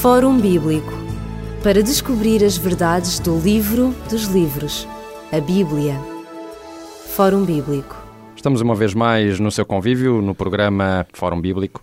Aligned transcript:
Fórum 0.00 0.40
Bíblico 0.40 0.92
para 1.60 1.82
descobrir 1.82 2.44
as 2.44 2.56
verdades 2.56 3.18
do 3.18 3.36
livro 3.36 3.92
dos 4.08 4.26
livros, 4.26 4.86
a 5.32 5.40
Bíblia. 5.40 6.00
Fórum 7.16 7.44
Bíblico. 7.44 8.00
Estamos 8.36 8.60
uma 8.60 8.76
vez 8.76 8.94
mais 8.94 9.40
no 9.40 9.50
seu 9.50 9.66
convívio, 9.66 10.22
no 10.22 10.36
programa 10.36 11.04
Fórum 11.12 11.40
Bíblico, 11.40 11.82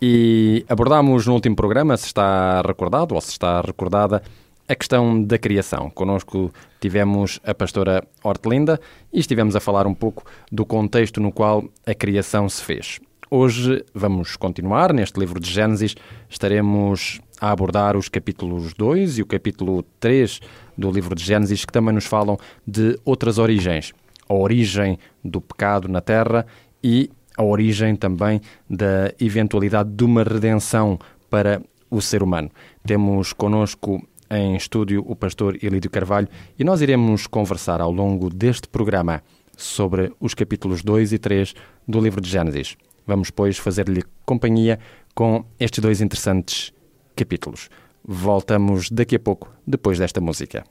e 0.00 0.62
abordámos 0.68 1.26
no 1.26 1.32
último 1.32 1.56
programa, 1.56 1.96
se 1.96 2.04
está 2.04 2.60
recordado 2.60 3.14
ou 3.14 3.20
se 3.22 3.30
está 3.30 3.62
recordada, 3.62 4.22
a 4.68 4.74
questão 4.74 5.22
da 5.22 5.38
criação. 5.38 5.88
Conosco 5.88 6.52
tivemos 6.78 7.40
a 7.42 7.54
pastora 7.54 8.06
Hortelinda 8.22 8.78
e 9.10 9.20
estivemos 9.20 9.56
a 9.56 9.60
falar 9.60 9.86
um 9.86 9.94
pouco 9.94 10.22
do 10.52 10.66
contexto 10.66 11.18
no 11.18 11.32
qual 11.32 11.64
a 11.86 11.94
criação 11.94 12.46
se 12.46 12.62
fez. 12.62 13.00
Hoje 13.30 13.82
vamos 13.94 14.36
continuar 14.36 14.92
neste 14.92 15.18
livro 15.18 15.40
de 15.40 15.50
Gênesis. 15.50 15.94
Estaremos 16.28 17.20
a 17.40 17.50
abordar 17.50 17.96
os 17.96 18.08
capítulos 18.08 18.72
2 18.74 19.18
e 19.18 19.22
o 19.22 19.26
capítulo 19.26 19.84
3 20.00 20.40
do 20.76 20.90
livro 20.90 21.14
de 21.14 21.24
Gênesis, 21.24 21.64
que 21.64 21.72
também 21.72 21.94
nos 21.94 22.06
falam 22.06 22.38
de 22.66 22.98
outras 23.04 23.38
origens. 23.38 23.92
A 24.28 24.34
origem 24.34 24.98
do 25.22 25.40
pecado 25.40 25.88
na 25.88 26.00
terra 26.00 26.46
e 26.82 27.10
a 27.36 27.42
origem 27.42 27.96
também 27.96 28.40
da 28.68 29.12
eventualidade 29.20 29.90
de 29.90 30.04
uma 30.04 30.22
redenção 30.22 30.98
para 31.28 31.60
o 31.90 32.00
ser 32.00 32.22
humano. 32.22 32.50
Temos 32.86 33.32
conosco 33.32 34.06
em 34.30 34.56
estúdio 34.56 35.04
o 35.06 35.14
pastor 35.14 35.56
Elídio 35.62 35.90
Carvalho 35.90 36.28
e 36.58 36.64
nós 36.64 36.80
iremos 36.80 37.26
conversar 37.26 37.80
ao 37.80 37.92
longo 37.92 38.30
deste 38.30 38.68
programa 38.68 39.22
sobre 39.56 40.12
os 40.18 40.34
capítulos 40.34 40.82
2 40.82 41.12
e 41.12 41.18
3 41.18 41.54
do 41.86 42.00
livro 42.00 42.20
de 42.20 42.28
Gênesis. 42.28 42.76
Vamos, 43.06 43.30
pois, 43.30 43.58
fazer-lhe 43.58 44.02
companhia 44.24 44.78
com 45.14 45.44
estes 45.60 45.80
dois 45.80 46.00
interessantes 46.00 46.72
capítulos. 47.14 47.68
Voltamos 48.04 48.90
daqui 48.90 49.16
a 49.16 49.20
pouco, 49.20 49.50
depois 49.66 49.98
desta 49.98 50.20
música. 50.20 50.64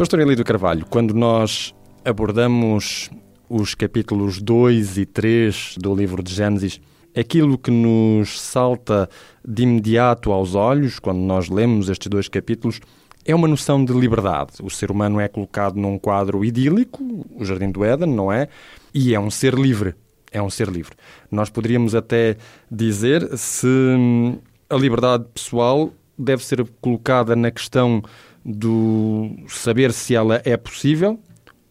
Pastor 0.00 0.20
Elídio 0.20 0.46
Carvalho, 0.46 0.86
quando 0.88 1.12
nós 1.12 1.74
abordamos 2.02 3.10
os 3.50 3.74
capítulos 3.74 4.40
2 4.40 4.96
e 4.96 5.04
3 5.04 5.74
do 5.76 5.94
livro 5.94 6.22
de 6.22 6.32
Gênesis, 6.32 6.80
aquilo 7.14 7.58
que 7.58 7.70
nos 7.70 8.40
salta 8.40 9.10
de 9.46 9.64
imediato 9.64 10.32
aos 10.32 10.54
olhos, 10.54 10.98
quando 10.98 11.18
nós 11.18 11.50
lemos 11.50 11.90
estes 11.90 12.08
dois 12.08 12.28
capítulos, 12.28 12.80
é 13.26 13.34
uma 13.34 13.46
noção 13.46 13.84
de 13.84 13.92
liberdade. 13.92 14.52
O 14.62 14.70
ser 14.70 14.90
humano 14.90 15.20
é 15.20 15.28
colocado 15.28 15.76
num 15.76 15.98
quadro 15.98 16.42
idílico, 16.46 17.04
o 17.36 17.44
Jardim 17.44 17.70
do 17.70 17.84
Éden, 17.84 18.08
não 18.08 18.32
é? 18.32 18.48
E 18.94 19.14
é 19.14 19.20
um 19.20 19.30
ser 19.30 19.52
livre. 19.52 19.94
É 20.32 20.40
um 20.40 20.48
ser 20.48 20.68
livre. 20.68 20.94
Nós 21.30 21.50
poderíamos 21.50 21.94
até 21.94 22.38
dizer 22.70 23.36
se 23.36 23.68
a 24.70 24.76
liberdade 24.76 25.26
pessoal 25.34 25.92
deve 26.18 26.42
ser 26.42 26.66
colocada 26.80 27.36
na 27.36 27.50
questão 27.50 28.02
do 28.44 29.30
saber 29.48 29.92
se 29.92 30.14
ela 30.14 30.40
é 30.44 30.56
possível 30.56 31.18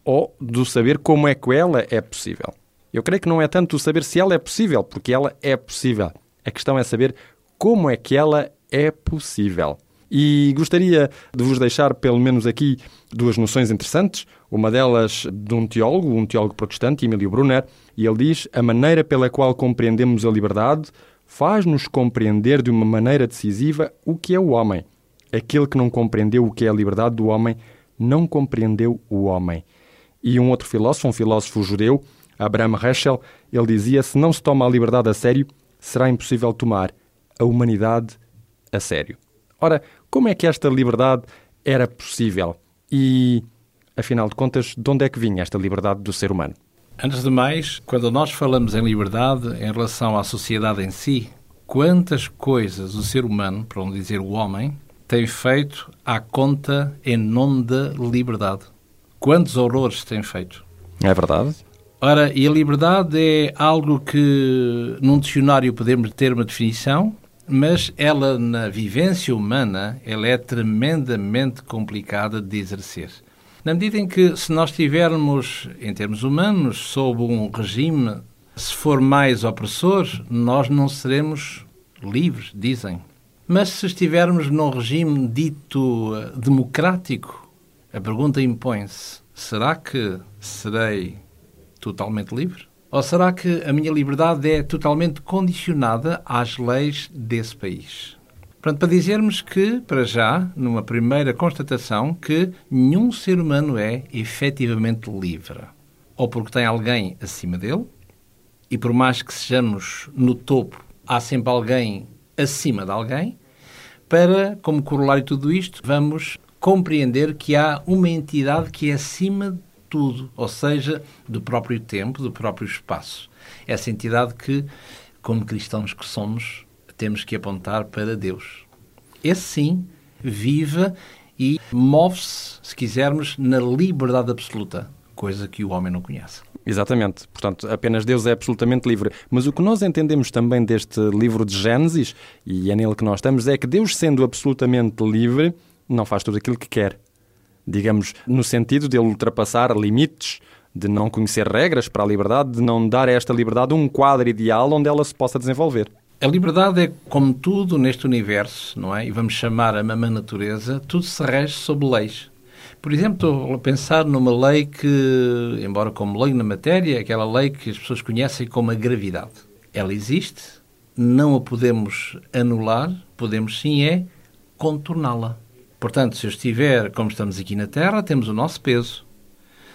ou 0.04 0.34
do 0.40 0.64
saber 0.64 0.98
como 0.98 1.28
é 1.28 1.34
que 1.34 1.52
ela 1.52 1.84
é 1.90 2.00
possível. 2.00 2.52
Eu 2.92 3.02
creio 3.02 3.20
que 3.20 3.28
não 3.28 3.40
é 3.40 3.46
tanto 3.46 3.76
o 3.76 3.78
saber 3.78 4.02
se 4.02 4.18
ela 4.18 4.34
é 4.34 4.38
possível, 4.38 4.82
porque 4.82 5.12
ela 5.12 5.36
é 5.42 5.56
possível. 5.56 6.10
A 6.44 6.50
questão 6.50 6.78
é 6.78 6.82
saber 6.82 7.14
como 7.58 7.88
é 7.88 7.96
que 7.96 8.16
ela 8.16 8.50
é 8.70 8.90
possível. 8.90 9.78
E 10.10 10.52
gostaria 10.56 11.08
de 11.36 11.44
vos 11.44 11.58
deixar, 11.58 11.94
pelo 11.94 12.18
menos 12.18 12.44
aqui, 12.44 12.76
duas 13.12 13.38
noções 13.38 13.70
interessantes. 13.70 14.26
Uma 14.50 14.68
delas 14.70 15.24
de 15.32 15.54
um 15.54 15.68
teólogo, 15.68 16.12
um 16.12 16.26
teólogo 16.26 16.54
protestante, 16.54 17.04
Emílio 17.04 17.30
Brunner, 17.30 17.64
e 17.96 18.06
ele 18.06 18.16
diz: 18.16 18.48
A 18.52 18.60
maneira 18.60 19.04
pela 19.04 19.30
qual 19.30 19.54
compreendemos 19.54 20.24
a 20.24 20.30
liberdade 20.30 20.90
faz-nos 21.24 21.86
compreender 21.86 22.60
de 22.60 22.72
uma 22.72 22.84
maneira 22.84 23.24
decisiva 23.24 23.92
o 24.04 24.16
que 24.16 24.34
é 24.34 24.40
o 24.40 24.48
homem. 24.48 24.84
Aquele 25.32 25.66
que 25.66 25.76
não 25.76 25.88
compreendeu 25.88 26.44
o 26.44 26.50
que 26.50 26.64
é 26.64 26.68
a 26.68 26.72
liberdade 26.72 27.16
do 27.16 27.26
homem 27.26 27.56
não 27.98 28.26
compreendeu 28.26 29.00
o 29.08 29.24
homem. 29.24 29.64
E 30.22 30.38
um 30.40 30.50
outro 30.50 30.68
filósofo, 30.68 31.08
um 31.08 31.12
filósofo 31.12 31.62
judeu, 31.62 32.02
Abraham 32.38 32.78
Heschel, 32.82 33.20
ele 33.52 33.66
dizia: 33.66 34.02
se 34.02 34.18
não 34.18 34.32
se 34.32 34.42
toma 34.42 34.66
a 34.66 34.68
liberdade 34.68 35.08
a 35.08 35.14
sério, 35.14 35.46
será 35.78 36.08
impossível 36.08 36.52
tomar 36.52 36.92
a 37.38 37.44
humanidade 37.44 38.18
a 38.72 38.80
sério. 38.80 39.16
Ora, 39.60 39.82
como 40.10 40.28
é 40.28 40.34
que 40.34 40.46
esta 40.46 40.68
liberdade 40.68 41.22
era 41.64 41.86
possível? 41.86 42.56
E 42.90 43.42
Afinal 44.00 44.30
de 44.30 44.34
contas, 44.34 44.74
de 44.76 44.90
onde 44.90 45.04
é 45.04 45.10
que 45.10 45.18
vinha 45.18 45.42
esta 45.42 45.58
liberdade 45.58 46.00
do 46.00 46.10
ser 46.10 46.32
humano? 46.32 46.54
Antes 47.02 47.22
de 47.22 47.28
mais, 47.28 47.80
quando 47.80 48.10
nós 48.10 48.30
falamos 48.30 48.74
em 48.74 48.82
liberdade 48.82 49.48
em 49.62 49.70
relação 49.70 50.16
à 50.16 50.24
sociedade 50.24 50.82
em 50.82 50.90
si, 50.90 51.28
quantas 51.66 52.26
coisas 52.26 52.94
o 52.94 53.02
ser 53.02 53.26
humano, 53.26 53.64
para 53.64 53.84
não 53.84 53.92
dizer 53.92 54.18
o 54.18 54.30
homem, 54.30 54.74
tem 55.10 55.26
feito 55.26 55.90
à 56.06 56.20
conta 56.20 56.96
em 57.04 57.16
nome 57.16 57.64
da 57.64 57.88
liberdade? 57.88 58.60
Quantos 59.18 59.56
horrores 59.56 60.04
tem 60.04 60.22
feito? 60.22 60.64
É 61.02 61.12
verdade. 61.12 61.56
Ora, 62.00 62.32
e 62.32 62.46
a 62.46 62.50
liberdade 62.50 63.18
é 63.18 63.52
algo 63.56 63.98
que 63.98 64.96
num 65.02 65.18
dicionário 65.18 65.74
podemos 65.74 66.12
ter 66.12 66.32
uma 66.32 66.44
definição, 66.44 67.12
mas 67.48 67.92
ela 67.96 68.38
na 68.38 68.68
vivência 68.68 69.34
humana, 69.34 70.00
ela 70.06 70.28
é 70.28 70.38
tremendamente 70.38 71.64
complicada 71.64 72.40
de 72.40 72.58
exercer. 72.58 73.10
Na 73.64 73.74
medida 73.74 73.98
em 73.98 74.06
que, 74.06 74.36
se 74.36 74.52
nós 74.52 74.70
estivermos, 74.70 75.68
em 75.80 75.92
termos 75.92 76.22
humanos, 76.22 76.78
sob 76.78 77.20
um 77.20 77.50
regime, 77.50 78.18
se 78.54 78.72
for 78.72 79.00
mais 79.00 79.42
opressor, 79.42 80.06
nós 80.30 80.68
não 80.68 80.88
seremos 80.88 81.66
livres, 82.00 82.52
dizem. 82.54 83.00
Mas 83.52 83.70
se 83.70 83.86
estivermos 83.86 84.48
num 84.48 84.70
regime 84.70 85.26
dito 85.26 86.14
eh, 86.14 86.38
democrático, 86.38 87.50
a 87.92 88.00
pergunta 88.00 88.40
impõe-se: 88.40 89.22
será 89.34 89.74
que 89.74 90.20
serei 90.38 91.18
totalmente 91.80 92.32
livre? 92.32 92.68
Ou 92.92 93.02
será 93.02 93.32
que 93.32 93.60
a 93.64 93.72
minha 93.72 93.90
liberdade 93.90 94.48
é 94.48 94.62
totalmente 94.62 95.20
condicionada 95.22 96.22
às 96.24 96.58
leis 96.58 97.10
desse 97.12 97.56
país? 97.56 98.16
Portanto, 98.62 98.78
para 98.78 98.88
dizermos 98.88 99.42
que, 99.42 99.80
para 99.80 100.04
já, 100.04 100.48
numa 100.54 100.84
primeira 100.84 101.34
constatação, 101.34 102.14
que 102.14 102.52
nenhum 102.70 103.10
ser 103.10 103.40
humano 103.40 103.76
é 103.76 104.04
efetivamente 104.12 105.10
livre. 105.10 105.64
Ou 106.16 106.28
porque 106.28 106.52
tem 106.52 106.64
alguém 106.64 107.16
acima 107.20 107.58
dele, 107.58 107.84
e 108.70 108.78
por 108.78 108.92
mais 108.92 109.22
que 109.22 109.34
sejamos 109.34 110.08
no 110.14 110.36
topo, 110.36 110.84
há 111.04 111.18
sempre 111.18 111.50
alguém 111.50 112.06
acima 112.40 112.84
de 112.84 112.90
alguém, 112.90 113.38
para, 114.08 114.58
como 114.62 114.82
corolário 114.82 115.22
de 115.22 115.28
tudo 115.28 115.52
isto, 115.52 115.80
vamos 115.84 116.36
compreender 116.58 117.34
que 117.34 117.56
há 117.56 117.82
uma 117.86 118.08
entidade 118.08 118.70
que 118.70 118.90
é 118.90 118.94
acima 118.94 119.52
de 119.52 119.58
tudo, 119.88 120.30
ou 120.36 120.48
seja, 120.48 121.02
do 121.28 121.40
próprio 121.40 121.80
tempo, 121.80 122.22
do 122.22 122.30
próprio 122.30 122.66
espaço. 122.66 123.30
Essa 123.66 123.90
entidade 123.90 124.34
que, 124.34 124.64
como 125.22 125.44
cristãos 125.44 125.94
que 125.94 126.06
somos, 126.06 126.66
temos 126.96 127.24
que 127.24 127.34
apontar 127.34 127.84
para 127.86 128.16
Deus. 128.16 128.64
Esse 129.24 129.40
sim 129.40 129.86
vive 130.22 130.92
e 131.38 131.58
move-se, 131.72 132.58
se 132.62 132.76
quisermos, 132.76 133.38
na 133.38 133.58
liberdade 133.58 134.30
absoluta, 134.30 134.90
coisa 135.14 135.48
que 135.48 135.64
o 135.64 135.70
homem 135.70 135.90
não 135.90 136.02
conhece. 136.02 136.42
Exatamente. 136.64 137.26
Portanto, 137.28 137.68
apenas 137.68 138.04
Deus 138.04 138.26
é 138.26 138.32
absolutamente 138.32 138.88
livre. 138.88 139.10
Mas 139.30 139.46
o 139.46 139.52
que 139.52 139.62
nós 139.62 139.82
entendemos 139.82 140.30
também 140.30 140.64
deste 140.64 141.00
livro 141.10 141.44
de 141.44 141.56
Gênesis, 141.56 142.14
e 142.44 142.70
é 142.70 142.76
nele 142.76 142.94
que 142.94 143.04
nós 143.04 143.18
estamos, 143.18 143.48
é 143.48 143.56
que 143.56 143.66
Deus, 143.66 143.96
sendo 143.96 144.22
absolutamente 144.22 145.02
livre, 145.02 145.54
não 145.88 146.04
faz 146.04 146.22
tudo 146.22 146.36
aquilo 146.36 146.58
que 146.58 146.68
quer. 146.68 146.98
Digamos, 147.66 148.14
no 148.26 148.44
sentido 148.44 148.88
de 148.88 148.96
ele 148.98 149.06
ultrapassar 149.06 149.76
limites, 149.76 150.40
de 150.74 150.88
não 150.88 151.10
conhecer 151.10 151.48
regras 151.48 151.88
para 151.88 152.04
a 152.04 152.06
liberdade, 152.06 152.52
de 152.52 152.62
não 152.62 152.88
dar 152.88 153.08
a 153.08 153.12
esta 153.12 153.32
liberdade 153.32 153.74
um 153.74 153.88
quadro 153.88 154.28
ideal 154.28 154.72
onde 154.72 154.88
ela 154.88 155.04
se 155.04 155.14
possa 155.14 155.38
desenvolver. 155.38 155.90
A 156.20 156.26
liberdade 156.26 156.82
é 156.82 156.92
como 157.08 157.32
tudo 157.32 157.78
neste 157.78 158.06
universo, 158.06 158.78
não 158.78 158.94
é? 158.94 159.06
E 159.06 159.10
vamos 159.10 159.32
chamar 159.32 159.74
a 159.74 159.82
mamã 159.82 160.10
natureza, 160.10 160.78
tudo 160.86 161.02
se 161.02 161.22
rege 161.22 161.54
sob 161.54 161.86
leis. 161.86 162.30
Por 162.82 162.94
exemplo, 162.94 163.14
estou 163.14 163.54
a 163.54 163.58
pensar 163.58 164.06
numa 164.06 164.34
lei 164.48 164.64
que, 164.64 165.60
embora 165.62 165.90
como 165.90 166.22
lei 166.22 166.32
na 166.32 166.42
matéria, 166.42 166.96
é 166.96 167.00
aquela 167.00 167.30
lei 167.30 167.50
que 167.50 167.68
as 167.68 167.78
pessoas 167.78 168.00
conhecem 168.00 168.46
como 168.46 168.70
a 168.70 168.74
gravidade. 168.74 169.32
Ela 169.72 169.92
existe, 169.92 170.42
não 170.96 171.36
a 171.36 171.40
podemos 171.42 172.18
anular, 172.32 172.90
podemos 173.18 173.60
sim 173.60 173.82
é 173.82 174.06
contorná-la. 174.56 175.38
Portanto, 175.78 176.16
se 176.16 176.26
eu 176.26 176.30
estiver, 176.30 176.90
como 176.90 177.10
estamos 177.10 177.38
aqui 177.38 177.54
na 177.54 177.66
Terra, 177.66 178.02
temos 178.02 178.28
o 178.28 178.32
nosso 178.32 178.58
peso. 178.62 179.06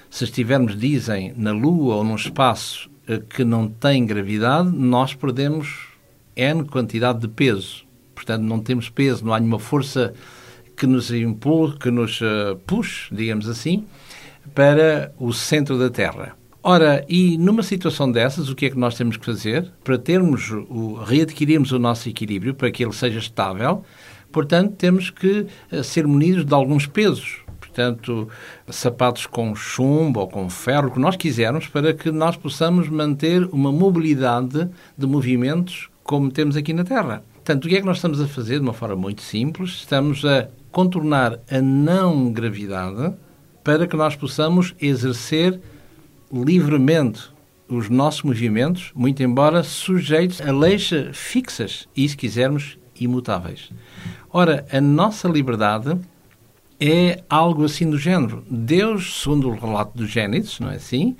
Se 0.09 0.23
estivermos, 0.23 0.75
dizem, 0.75 1.31
na 1.37 1.51
Lua 1.51 1.97
ou 1.97 2.03
num 2.03 2.15
espaço 2.15 2.89
eh, 3.07 3.21
que 3.29 3.43
não 3.43 3.67
tem 3.67 4.03
gravidade, 4.03 4.71
nós 4.71 5.13
perdemos 5.13 5.89
N 6.35 6.65
quantidade 6.65 7.19
de 7.19 7.27
peso. 7.27 7.85
Portanto, 8.15 8.41
não 8.41 8.59
temos 8.59 8.89
peso, 8.89 9.23
não 9.23 9.33
há 9.33 9.39
nenhuma 9.39 9.59
força 9.59 10.13
que 10.75 10.85
nos 10.85 11.11
impulse, 11.11 11.77
que 11.77 11.91
nos 11.91 12.21
uh, 12.21 12.55
puxe, 12.65 13.13
digamos 13.13 13.47
assim, 13.47 13.85
para 14.53 15.13
o 15.19 15.33
centro 15.33 15.77
da 15.77 15.89
Terra. 15.89 16.35
Ora, 16.61 17.05
e 17.07 17.37
numa 17.37 17.61
situação 17.61 18.11
dessas, 18.11 18.49
o 18.49 18.55
que 18.55 18.65
é 18.65 18.69
que 18.69 18.77
nós 18.77 18.95
temos 18.95 19.17
que 19.17 19.25
fazer 19.25 19.71
para 19.83 19.97
termos 19.97 20.49
o 20.51 20.95
readquirirmos 20.95 21.71
o 21.71 21.77
nosso 21.79 22.09
equilíbrio, 22.09 22.55
para 22.55 22.71
que 22.71 22.83
ele 22.83 22.93
seja 22.93 23.19
estável? 23.19 23.83
Portanto, 24.31 24.73
temos 24.75 25.09
que 25.09 25.45
uh, 25.71 25.83
ser 25.83 26.07
munidos 26.07 26.45
de 26.45 26.53
alguns 26.53 26.87
pesos. 26.87 27.39
Portanto, 27.59 28.29
sapatos 28.69 29.25
com 29.25 29.53
chumbo 29.53 30.21
ou 30.21 30.27
com 30.27 30.49
ferro, 30.49 30.87
o 30.87 30.91
que 30.91 30.99
nós 30.99 31.15
quisermos, 31.15 31.67
para 31.67 31.93
que 31.93 32.09
nós 32.09 32.37
possamos 32.37 32.87
manter 32.87 33.43
uma 33.51 33.71
mobilidade 33.71 34.69
de 34.97 35.05
movimentos 35.05 35.89
como 36.05 36.31
temos 36.31 36.55
aqui 36.55 36.71
na 36.71 36.83
Terra. 36.83 37.23
Portanto, 37.33 37.65
o 37.65 37.67
que 37.67 37.75
é 37.75 37.79
que 37.79 37.85
nós 37.85 37.97
estamos 37.97 38.21
a 38.21 38.27
fazer 38.27 38.55
de 38.55 38.61
uma 38.61 38.73
forma 38.73 38.95
muito 38.95 39.21
simples? 39.21 39.71
Estamos 39.71 40.23
a 40.23 40.47
contornar 40.75 41.39
a 41.49 41.61
não 41.61 42.33
gravidade 42.33 43.13
para 43.63 43.87
que 43.87 43.95
nós 43.95 44.13
possamos 44.13 44.75
exercer 44.81 45.57
livremente 46.29 47.29
os 47.69 47.89
nossos 47.89 48.23
movimentos, 48.23 48.91
muito 48.93 49.23
embora 49.23 49.63
sujeitos 49.63 50.41
a 50.41 50.51
leis 50.51 50.91
fixas 51.13 51.87
e, 51.95 52.09
se 52.09 52.17
quisermos, 52.17 52.77
imutáveis. 52.99 53.69
Ora, 54.29 54.65
a 54.69 54.81
nossa 54.81 55.29
liberdade 55.29 55.97
é 56.77 57.23
algo 57.29 57.63
assim 57.63 57.89
do 57.89 57.97
género. 57.97 58.43
Deus, 58.51 59.21
segundo 59.21 59.47
o 59.47 59.55
relato 59.55 59.97
do 59.97 60.05
Gênesis, 60.05 60.59
não 60.59 60.69
é 60.69 60.75
assim? 60.75 61.15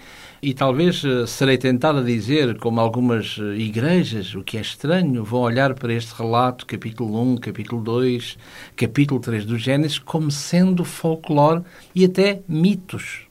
E 0.45 0.53
talvez 0.53 1.03
eh, 1.03 1.25
serei 1.25 1.57
tentado 1.57 1.97
a 1.97 2.03
dizer, 2.03 2.59
como 2.59 2.79
algumas 2.79 3.39
eh, 3.39 3.55
igrejas, 3.57 4.35
o 4.35 4.43
que 4.43 4.59
é 4.59 4.61
estranho, 4.61 5.23
vão 5.23 5.39
olhar 5.39 5.73
para 5.73 5.91
este 5.91 6.13
relato, 6.13 6.67
capítulo 6.67 7.19
1, 7.19 7.37
capítulo 7.37 7.81
2, 7.81 8.37
capítulo 8.75 9.19
3 9.19 9.43
do 9.43 9.57
Gênesis, 9.57 9.97
como 9.97 10.29
sendo 10.29 10.85
folclore 10.85 11.63
e 11.95 12.05
até 12.05 12.43
mitos, 12.47 13.21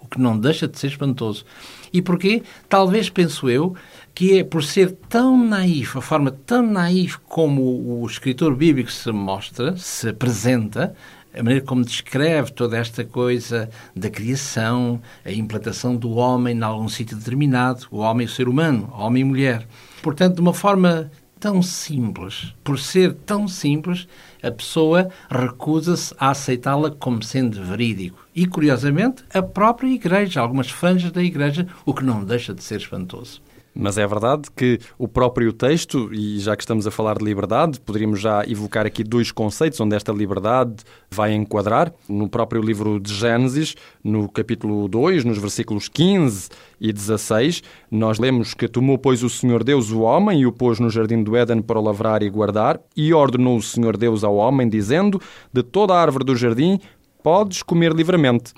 o 0.00 0.08
que 0.08 0.20
não 0.20 0.36
deixa 0.36 0.66
de 0.66 0.76
ser 0.76 0.88
espantoso. 0.88 1.44
E 1.92 2.02
porquê? 2.02 2.42
Talvez, 2.68 3.08
penso 3.08 3.48
eu, 3.48 3.76
que 4.12 4.36
é 4.36 4.42
por 4.42 4.64
ser 4.64 4.90
tão 5.08 5.38
naif, 5.38 5.96
a 5.96 6.00
forma 6.00 6.32
tão 6.32 6.66
naif 6.66 7.16
como 7.28 7.62
o 8.02 8.04
escritor 8.08 8.56
bíblico 8.56 8.90
se 8.90 9.12
mostra, 9.12 9.76
se 9.76 10.08
apresenta, 10.08 10.96
a 11.36 11.42
maneira 11.42 11.64
como 11.64 11.84
descreve 11.84 12.52
toda 12.52 12.78
esta 12.78 13.04
coisa 13.04 13.68
da 13.94 14.08
criação, 14.08 15.00
a 15.24 15.30
implantação 15.30 15.94
do 15.94 16.12
homem 16.12 16.56
em 16.56 16.62
algum 16.62 16.88
sítio 16.88 17.16
determinado, 17.16 17.86
o 17.90 17.98
homem 17.98 18.26
e 18.26 18.30
o 18.30 18.32
ser 18.32 18.48
humano, 18.48 18.90
homem 18.92 19.20
e 19.20 19.24
mulher. 19.24 19.66
Portanto, 20.02 20.36
de 20.36 20.40
uma 20.40 20.54
forma 20.54 21.10
tão 21.38 21.62
simples, 21.62 22.54
por 22.64 22.78
ser 22.78 23.12
tão 23.12 23.46
simples, 23.46 24.08
a 24.42 24.50
pessoa 24.50 25.10
recusa-se 25.30 26.14
a 26.18 26.30
aceitá-la 26.30 26.90
como 26.90 27.22
sendo 27.22 27.62
verídico. 27.62 28.26
E, 28.34 28.46
curiosamente, 28.46 29.22
a 29.32 29.42
própria 29.42 29.88
Igreja, 29.88 30.40
algumas 30.40 30.70
franjas 30.70 31.12
da 31.12 31.22
Igreja, 31.22 31.66
o 31.84 31.92
que 31.92 32.04
não 32.04 32.24
deixa 32.24 32.54
de 32.54 32.62
ser 32.62 32.80
espantoso. 32.80 33.42
Mas 33.78 33.98
é 33.98 34.06
verdade 34.06 34.48
que 34.56 34.78
o 34.98 35.06
próprio 35.06 35.52
texto, 35.52 36.08
e 36.10 36.38
já 36.38 36.56
que 36.56 36.62
estamos 36.62 36.86
a 36.86 36.90
falar 36.90 37.18
de 37.18 37.24
liberdade, 37.24 37.78
poderíamos 37.78 38.18
já 38.18 38.42
evocar 38.48 38.86
aqui 38.86 39.04
dois 39.04 39.30
conceitos 39.30 39.78
onde 39.78 39.94
esta 39.94 40.10
liberdade 40.12 40.76
vai 41.10 41.34
enquadrar. 41.34 41.92
No 42.08 42.26
próprio 42.26 42.62
livro 42.62 42.98
de 42.98 43.12
Gênesis, 43.12 43.74
no 44.02 44.30
capítulo 44.30 44.88
2, 44.88 45.26
nos 45.26 45.36
versículos 45.36 45.90
15 45.90 46.48
e 46.80 46.90
16, 46.90 47.62
nós 47.90 48.18
lemos 48.18 48.54
que 48.54 48.66
tomou, 48.66 48.96
pois, 48.96 49.22
o 49.22 49.28
Senhor 49.28 49.62
Deus 49.62 49.90
o 49.90 50.00
homem 50.00 50.40
e 50.40 50.46
o 50.46 50.52
pôs 50.52 50.80
no 50.80 50.88
jardim 50.88 51.22
do 51.22 51.36
Éden 51.36 51.60
para 51.60 51.78
o 51.78 51.82
lavrar 51.82 52.22
e 52.22 52.30
guardar, 52.30 52.80
e 52.96 53.12
ordenou 53.12 53.58
o 53.58 53.62
Senhor 53.62 53.98
Deus 53.98 54.24
ao 54.24 54.36
homem, 54.36 54.70
dizendo: 54.70 55.20
De 55.52 55.62
toda 55.62 55.92
a 55.92 56.00
árvore 56.00 56.24
do 56.24 56.34
jardim 56.34 56.80
podes 57.22 57.62
comer 57.62 57.92
livremente 57.92 58.54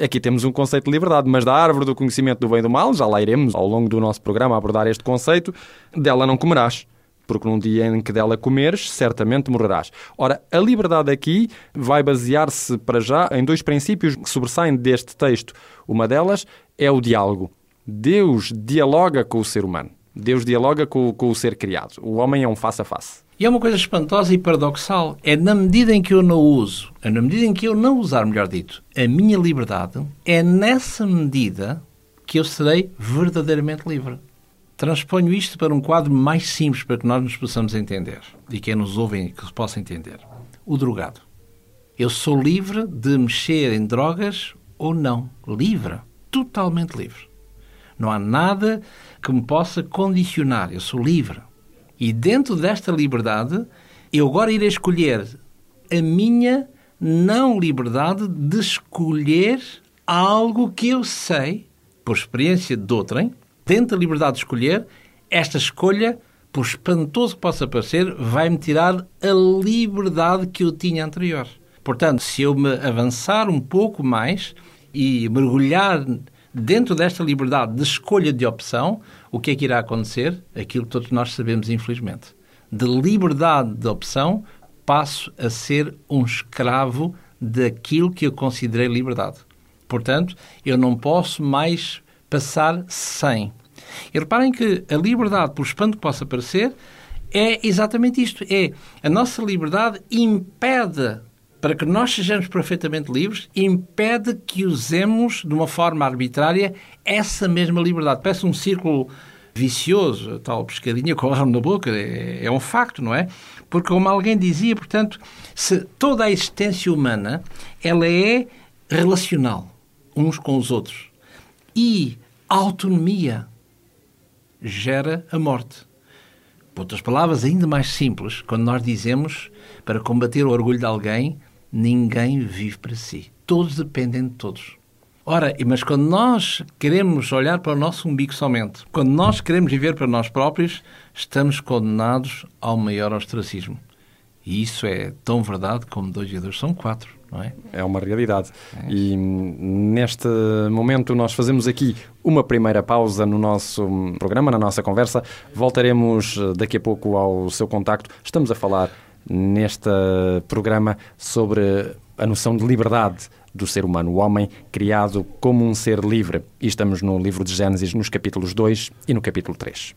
Aqui 0.00 0.18
temos 0.18 0.44
um 0.44 0.50
conceito 0.50 0.84
de 0.86 0.90
liberdade, 0.90 1.28
mas 1.28 1.44
da 1.44 1.54
árvore 1.54 1.84
do 1.84 1.94
conhecimento 1.94 2.40
do 2.40 2.48
bem 2.48 2.58
e 2.58 2.62
do 2.62 2.70
mal, 2.70 2.92
já 2.94 3.06
lá 3.06 3.22
iremos 3.22 3.54
ao 3.54 3.66
longo 3.66 3.88
do 3.88 4.00
nosso 4.00 4.20
programa 4.20 4.56
abordar 4.56 4.86
este 4.86 5.04
conceito, 5.04 5.54
dela 5.96 6.26
não 6.26 6.36
comerás 6.36 6.86
porque 7.26 7.48
num 7.48 7.58
dia 7.58 7.86
em 7.86 8.00
que 8.00 8.12
dela 8.12 8.36
comeres, 8.36 8.90
certamente 8.90 9.50
morrerás. 9.50 9.90
Ora, 10.16 10.42
a 10.52 10.58
liberdade 10.58 11.10
aqui 11.10 11.48
vai 11.74 12.02
basear-se 12.02 12.76
para 12.78 13.00
já 13.00 13.28
em 13.32 13.44
dois 13.44 13.62
princípios 13.62 14.14
que 14.14 14.28
sobressaem 14.28 14.76
deste 14.76 15.16
texto. 15.16 15.54
Uma 15.86 16.06
delas 16.06 16.46
é 16.78 16.90
o 16.90 17.00
diálogo. 17.00 17.50
Deus 17.86 18.52
dialoga 18.54 19.24
com 19.24 19.38
o 19.38 19.44
ser 19.44 19.64
humano. 19.64 19.90
Deus 20.14 20.44
dialoga 20.44 20.86
com, 20.86 21.12
com 21.12 21.30
o 21.30 21.34
ser 21.34 21.56
criado. 21.56 21.94
O 22.00 22.16
homem 22.16 22.44
é 22.44 22.48
um 22.48 22.54
face 22.54 22.82
a 22.82 22.84
face. 22.84 23.23
E 23.38 23.44
é 23.44 23.48
uma 23.48 23.58
coisa 23.58 23.76
espantosa 23.76 24.32
e 24.32 24.38
paradoxal. 24.38 25.18
É 25.22 25.36
na 25.36 25.54
medida 25.54 25.92
em 25.92 26.00
que 26.00 26.14
eu 26.14 26.22
não 26.22 26.38
uso, 26.38 26.92
é 27.02 27.10
na 27.10 27.20
medida 27.20 27.44
em 27.44 27.52
que 27.52 27.66
eu 27.66 27.74
não 27.74 27.98
usar, 27.98 28.24
melhor 28.24 28.46
dito, 28.46 28.82
a 28.96 29.08
minha 29.08 29.36
liberdade, 29.36 30.00
é 30.24 30.42
nessa 30.42 31.04
medida 31.04 31.82
que 32.24 32.38
eu 32.38 32.44
serei 32.44 32.90
verdadeiramente 32.98 33.88
livre. 33.88 34.18
Transponho 34.76 35.32
isto 35.32 35.58
para 35.58 35.74
um 35.74 35.80
quadro 35.80 36.12
mais 36.12 36.48
simples 36.48 36.84
para 36.84 36.98
que 36.98 37.06
nós 37.06 37.22
nos 37.22 37.36
possamos 37.36 37.74
entender 37.74 38.20
e 38.50 38.60
quem 38.60 38.74
nos 38.74 38.96
ouve 38.96 39.30
que 39.30 39.52
possa 39.52 39.80
entender. 39.80 40.20
O 40.64 40.76
drogado. 40.76 41.20
Eu 41.98 42.10
sou 42.10 42.40
livre 42.40 42.86
de 42.86 43.16
mexer 43.18 43.72
em 43.72 43.86
drogas 43.86 44.54
ou 44.78 44.94
não. 44.94 45.30
Livre. 45.46 45.98
Totalmente 46.30 46.96
livre. 46.96 47.28
Não 47.96 48.10
há 48.10 48.18
nada 48.18 48.82
que 49.22 49.32
me 49.32 49.42
possa 49.42 49.82
condicionar. 49.82 50.72
Eu 50.72 50.80
sou 50.80 51.00
livre. 51.00 51.40
E 51.98 52.12
dentro 52.12 52.56
desta 52.56 52.90
liberdade, 52.90 53.64
eu 54.12 54.28
agora 54.28 54.52
irei 54.52 54.68
escolher 54.68 55.26
a 55.90 56.02
minha 56.02 56.68
não 57.00 57.58
liberdade 57.58 58.26
de 58.28 58.58
escolher 58.58 59.60
algo 60.06 60.70
que 60.70 60.88
eu 60.88 61.04
sei, 61.04 61.66
por 62.04 62.16
experiência 62.16 62.76
de 62.76 62.92
outrem, 62.92 63.32
dentro 63.64 63.96
da 63.96 64.00
liberdade 64.00 64.34
de 64.34 64.38
escolher, 64.38 64.86
esta 65.30 65.56
escolha, 65.56 66.18
por 66.52 66.64
espantoso 66.64 67.34
que 67.34 67.40
possa 67.40 67.66
parecer, 67.66 68.14
vai-me 68.14 68.58
tirar 68.58 69.06
a 69.20 69.62
liberdade 69.62 70.46
que 70.46 70.62
eu 70.62 70.72
tinha 70.72 71.04
anterior. 71.04 71.48
Portanto, 71.82 72.22
se 72.22 72.42
eu 72.42 72.54
me 72.54 72.72
avançar 72.74 73.48
um 73.48 73.60
pouco 73.60 74.02
mais 74.02 74.54
e 74.92 75.28
mergulhar 75.28 76.06
dentro 76.54 76.94
desta 76.94 77.24
liberdade 77.24 77.74
de 77.74 77.82
escolha 77.82 78.32
de 78.32 78.46
opção, 78.46 79.00
o 79.30 79.40
que 79.40 79.50
é 79.50 79.56
que 79.56 79.64
irá 79.64 79.80
acontecer? 79.80 80.42
Aquilo 80.54 80.84
que 80.84 80.90
todos 80.90 81.10
nós 81.10 81.32
sabemos, 81.32 81.68
infelizmente. 81.68 82.34
De 82.70 82.86
liberdade 82.86 83.74
de 83.74 83.88
opção, 83.88 84.44
passo 84.86 85.32
a 85.36 85.50
ser 85.50 85.94
um 86.08 86.24
escravo 86.24 87.14
daquilo 87.40 88.10
que 88.10 88.26
eu 88.26 88.32
considerei 88.32 88.86
liberdade. 88.86 89.38
Portanto, 89.88 90.36
eu 90.64 90.78
não 90.78 90.96
posso 90.96 91.42
mais 91.42 92.02
passar 92.30 92.84
sem. 92.88 93.52
E 94.12 94.18
reparem 94.18 94.52
que 94.52 94.84
a 94.88 94.96
liberdade, 94.96 95.52
por 95.54 95.66
espanto 95.66 95.96
que 95.96 96.02
possa 96.02 96.24
parecer, 96.24 96.72
é 97.32 97.66
exatamente 97.66 98.22
isto. 98.22 98.44
É 98.48 98.72
a 99.02 99.10
nossa 99.10 99.42
liberdade 99.42 100.00
impede 100.10 101.20
para 101.64 101.74
que 101.74 101.86
nós 101.86 102.14
sejamos 102.14 102.46
perfeitamente 102.46 103.10
livres, 103.10 103.48
impede 103.56 104.34
que 104.34 104.66
usemos 104.66 105.42
de 105.42 105.54
uma 105.54 105.66
forma 105.66 106.04
arbitrária 106.04 106.74
essa 107.02 107.48
mesma 107.48 107.80
liberdade. 107.80 108.20
Parece 108.22 108.44
um 108.44 108.52
círculo 108.52 109.08
vicioso, 109.54 110.38
tal 110.40 110.66
pescadinha 110.66 111.14
com 111.14 111.32
a 111.32 111.46
na 111.46 111.60
boca, 111.60 111.88
é, 111.88 112.44
é, 112.44 112.50
um 112.50 112.60
facto, 112.60 113.00
não 113.00 113.14
é? 113.14 113.28
Porque, 113.70 113.88
como 113.88 114.06
alguém 114.06 114.36
dizia, 114.36 114.76
portanto, 114.76 115.18
se 115.54 115.86
toda 115.98 116.24
a 116.24 116.30
existência 116.30 116.92
humana 116.92 117.42
ela 117.82 118.06
é 118.06 118.46
relacional 118.86 119.74
uns 120.14 120.38
com 120.38 120.58
os 120.58 120.70
outros 120.70 121.08
e 121.74 122.18
a 122.46 122.56
autonomia 122.56 123.48
gera 124.60 125.26
a 125.32 125.38
morte. 125.38 125.86
Por 126.74 126.82
outras 126.82 127.00
palavras, 127.00 127.42
ainda 127.42 127.66
mais 127.66 127.86
simples, 127.86 128.42
quando 128.42 128.64
nós 128.64 128.82
dizemos 128.82 129.50
para 129.82 129.98
combater 129.98 130.44
o 130.44 130.50
orgulho 130.50 130.78
de 130.78 130.84
alguém, 130.84 131.38
ninguém 131.74 132.38
vive 132.38 132.78
para 132.78 132.94
si. 132.94 133.32
Todos 133.44 133.74
dependem 133.74 134.28
de 134.28 134.34
todos. 134.34 134.76
Ora, 135.26 135.52
mas 135.66 135.82
quando 135.82 136.04
nós 136.04 136.62
queremos 136.78 137.32
olhar 137.32 137.58
para 137.58 137.72
o 137.72 137.76
nosso 137.76 138.08
umbigo 138.08 138.32
somente, 138.32 138.84
quando 138.92 139.08
nós 139.10 139.40
queremos 139.40 139.72
viver 139.72 139.94
para 139.94 140.06
nós 140.06 140.28
próprios, 140.28 140.84
estamos 141.12 141.60
condenados 141.60 142.46
ao 142.60 142.76
maior 142.76 143.12
ostracismo. 143.12 143.76
E 144.46 144.62
isso 144.62 144.86
é 144.86 145.12
tão 145.24 145.42
verdade 145.42 145.86
como 145.86 146.12
dois 146.12 146.30
e 146.30 146.38
dois 146.38 146.58
são 146.58 146.74
quatro, 146.74 147.10
não 147.32 147.42
é? 147.42 147.54
É 147.72 147.82
uma 147.82 147.98
realidade. 147.98 148.52
É. 148.76 148.92
E 148.92 149.16
neste 149.16 150.28
momento 150.70 151.14
nós 151.14 151.32
fazemos 151.32 151.66
aqui 151.66 151.96
uma 152.22 152.44
primeira 152.44 152.82
pausa 152.82 153.24
no 153.24 153.38
nosso 153.38 154.14
programa, 154.18 154.50
na 154.50 154.58
nossa 154.58 154.82
conversa. 154.82 155.22
Voltaremos 155.54 156.36
eh, 156.36 156.52
daqui 156.54 156.76
a 156.76 156.80
pouco 156.80 157.16
ao 157.16 157.48
seu 157.48 157.66
contacto. 157.66 158.10
Estamos 158.22 158.50
a 158.50 158.54
falar 158.54 158.90
neste 159.28 159.90
programa 160.48 160.96
sobre 161.16 161.96
a 162.16 162.26
noção 162.26 162.56
de 162.56 162.64
liberdade 162.66 163.28
do 163.54 163.66
ser 163.66 163.84
humano, 163.84 164.10
o 164.10 164.16
homem 164.16 164.48
criado 164.72 165.24
como 165.40 165.64
um 165.64 165.74
ser 165.74 166.00
livre. 166.00 166.42
E 166.60 166.66
estamos 166.66 167.02
no 167.02 167.18
livro 167.18 167.44
de 167.44 167.54
Gênesis, 167.54 167.94
nos 167.94 168.08
capítulos 168.08 168.52
2 168.52 168.90
e 169.06 169.14
no 169.14 169.20
capítulo 169.20 169.56
3. 169.56 169.94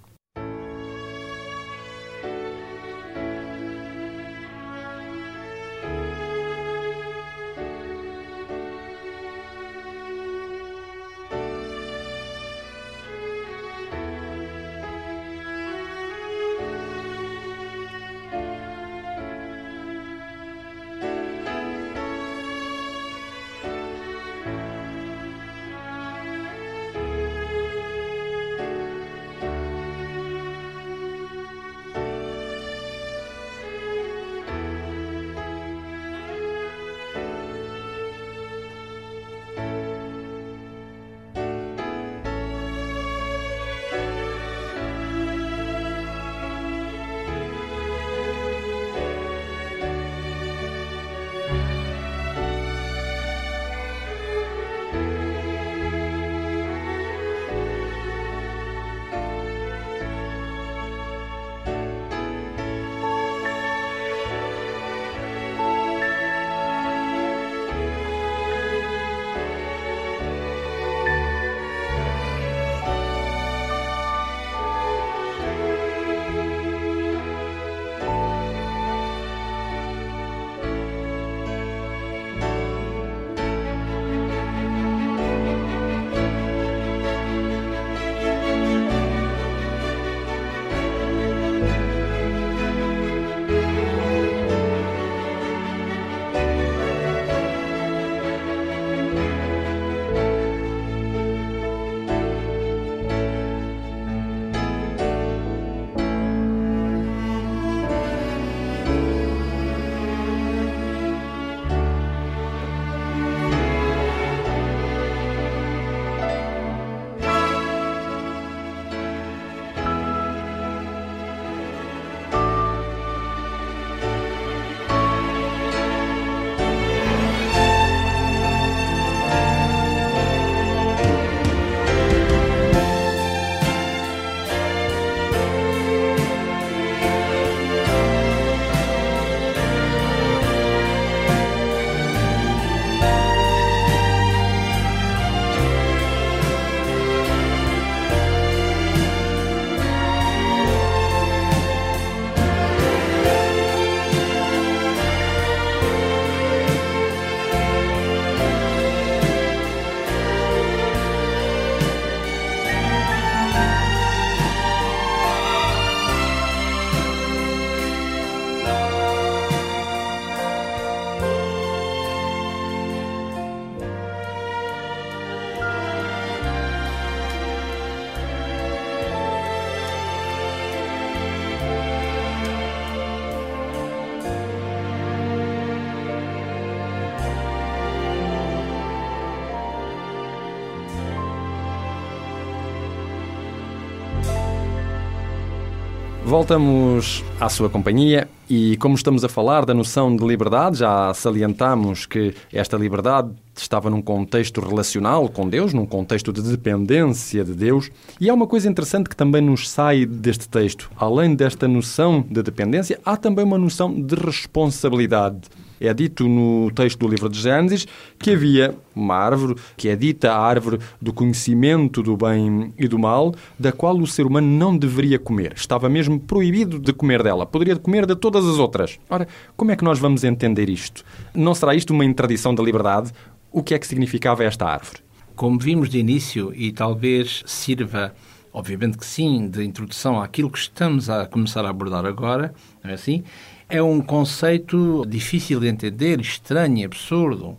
Voltamos 196.38 197.24
à 197.42 197.50
sua 197.50 197.68
companhia 197.68 198.28
e, 198.48 198.78
como 198.78 198.94
estamos 198.94 199.24
a 199.24 199.28
falar 199.28 199.66
da 199.66 199.74
noção 199.74 200.16
de 200.16 200.24
liberdade, 200.24 200.78
já 200.78 201.12
salientamos 201.12 202.06
que 202.06 202.32
esta 202.54 202.78
liberdade 202.78 203.32
estava 203.56 203.90
num 203.90 204.04
contexto 204.04 204.62
relacional 204.62 205.28
com 205.30 205.50
Deus, 205.50 205.74
num 205.74 205.88
contexto 205.88 206.32
de 206.32 206.44
dependência 206.44 207.44
de 207.44 207.54
Deus. 207.54 207.90
E 208.22 208.30
há 208.30 208.36
uma 208.36 208.46
coisa 208.46 208.70
interessante 208.70 209.10
que 209.10 209.16
também 209.16 209.42
nos 209.42 209.68
sai 209.68 210.06
deste 210.06 210.48
texto. 210.48 210.92
Além 210.96 211.34
desta 211.34 211.68
noção 211.68 212.24
de 212.30 212.44
dependência, 212.44 213.00
há 213.04 213.18
também 213.18 213.44
uma 213.44 213.58
noção 213.58 213.92
de 214.00 214.14
responsabilidade. 214.14 215.40
É 215.80 215.94
dito 215.94 216.28
no 216.28 216.72
texto 216.72 217.00
do 217.00 217.08
livro 217.08 217.30
de 217.30 217.40
Gênesis 217.40 217.88
que 218.20 218.32
havia 218.32 218.76
uma 218.96 219.16
árvore, 219.16 219.56
que 219.76 219.90
é 219.90 219.96
dita 219.96 220.32
a 220.32 220.40
árvore 220.40 220.80
do 221.02 221.14
conhecimento 221.14 222.02
do 222.02 222.18
bem 222.18 222.74
e 222.78 222.88
do 222.88 222.98
mal, 222.98 223.34
da 223.60 223.72
qual 223.72 223.96
o 223.98 224.08
ser 224.08 224.26
humano 224.26 224.48
não 224.48 224.76
deveria 224.76 225.20
comer. 225.20 225.54
Estava 225.56 225.88
mesmo 225.88 226.20
proibido 226.20 226.80
de 226.80 226.92
comer 226.92 227.22
dela. 227.22 227.46
Poderia 227.46 227.76
comer 227.76 228.06
de 228.06 228.16
todas 228.16 228.46
as 228.46 228.58
outras. 228.58 229.00
Ora, 229.10 229.28
como 229.56 229.72
é 229.72 229.76
que 229.76 229.84
nós 229.84 230.00
vamos 230.00 230.24
entender 230.24 230.70
isto? 230.70 231.04
Não 231.34 231.54
será 231.54 231.76
isto 231.76 231.94
uma 231.94 232.06
interdição 232.06 232.54
da 232.56 232.64
liberdade? 232.64 233.12
O 233.52 233.62
que 233.62 233.74
é 233.74 233.80
que 233.80 233.88
significava 233.88 234.44
esta 234.44 234.66
árvore? 234.66 235.00
Como 235.36 235.60
vimos 235.60 235.90
de 235.90 236.00
início, 236.00 236.52
e 236.56 236.72
talvez 236.72 237.44
sirva 237.46 238.14
obviamente 238.58 238.98
que 238.98 239.06
sim, 239.06 239.48
de 239.48 239.64
introdução 239.64 240.20
àquilo 240.20 240.50
que 240.50 240.58
estamos 240.58 241.12
a 241.12 241.28
começar 241.28 241.64
a 241.64 241.70
abordar 241.70 242.08
agora, 242.08 242.56
não 242.84 242.90
é 242.90 242.96
assim? 242.96 243.24
É 243.70 243.84
um 243.84 244.00
conceito 244.00 245.06
difícil 245.06 245.60
de 245.60 245.68
entender, 245.68 246.22
estranho, 246.22 246.86
absurdo. 246.86 247.58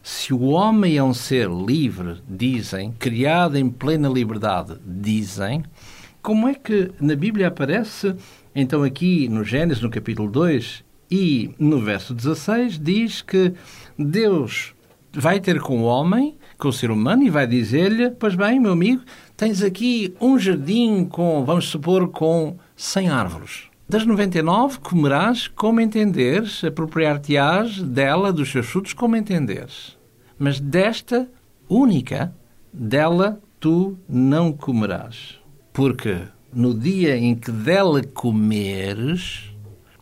Se 0.00 0.32
o 0.32 0.42
homem 0.42 0.96
é 0.96 1.02
um 1.02 1.12
ser 1.12 1.50
livre, 1.50 2.18
dizem, 2.28 2.92
criado 2.92 3.58
em 3.58 3.68
plena 3.68 4.08
liberdade, 4.08 4.78
dizem, 4.86 5.64
como 6.22 6.46
é 6.46 6.54
que 6.54 6.92
na 7.00 7.16
Bíblia 7.16 7.48
aparece, 7.48 8.14
então 8.54 8.84
aqui 8.84 9.28
no 9.28 9.42
Gênesis, 9.42 9.82
no 9.82 9.90
capítulo 9.90 10.30
2 10.30 10.84
e 11.10 11.50
no 11.58 11.80
verso 11.80 12.14
16, 12.14 12.78
diz 12.78 13.20
que 13.20 13.52
Deus 13.98 14.72
vai 15.12 15.40
ter 15.40 15.60
com 15.60 15.80
o 15.80 15.84
homem, 15.84 16.38
com 16.58 16.68
o 16.68 16.72
ser 16.72 16.92
humano, 16.92 17.24
e 17.24 17.30
vai 17.30 17.48
dizer-lhe: 17.48 18.10
Pois 18.10 18.36
bem, 18.36 18.60
meu 18.60 18.70
amigo, 18.70 19.02
tens 19.36 19.64
aqui 19.64 20.14
um 20.20 20.38
jardim 20.38 21.04
com, 21.04 21.44
vamos 21.44 21.66
supor, 21.66 22.08
com 22.10 22.56
100 22.76 23.08
árvores. 23.08 23.69
Das 23.90 24.06
99 24.06 24.78
comerás 24.78 25.48
como 25.48 25.80
entenderes, 25.80 26.62
apropriar-te-ás 26.62 27.82
dela, 27.82 28.32
dos 28.32 28.48
seus 28.48 28.66
frutos, 28.66 28.92
como 28.92 29.16
entenderes. 29.16 29.98
Mas 30.38 30.60
desta 30.60 31.28
única, 31.68 32.32
dela 32.72 33.40
tu 33.58 33.98
não 34.08 34.52
comerás. 34.52 35.40
Porque 35.72 36.18
no 36.54 36.72
dia 36.72 37.16
em 37.16 37.34
que 37.34 37.50
dela 37.50 38.00
comeres, 38.04 39.52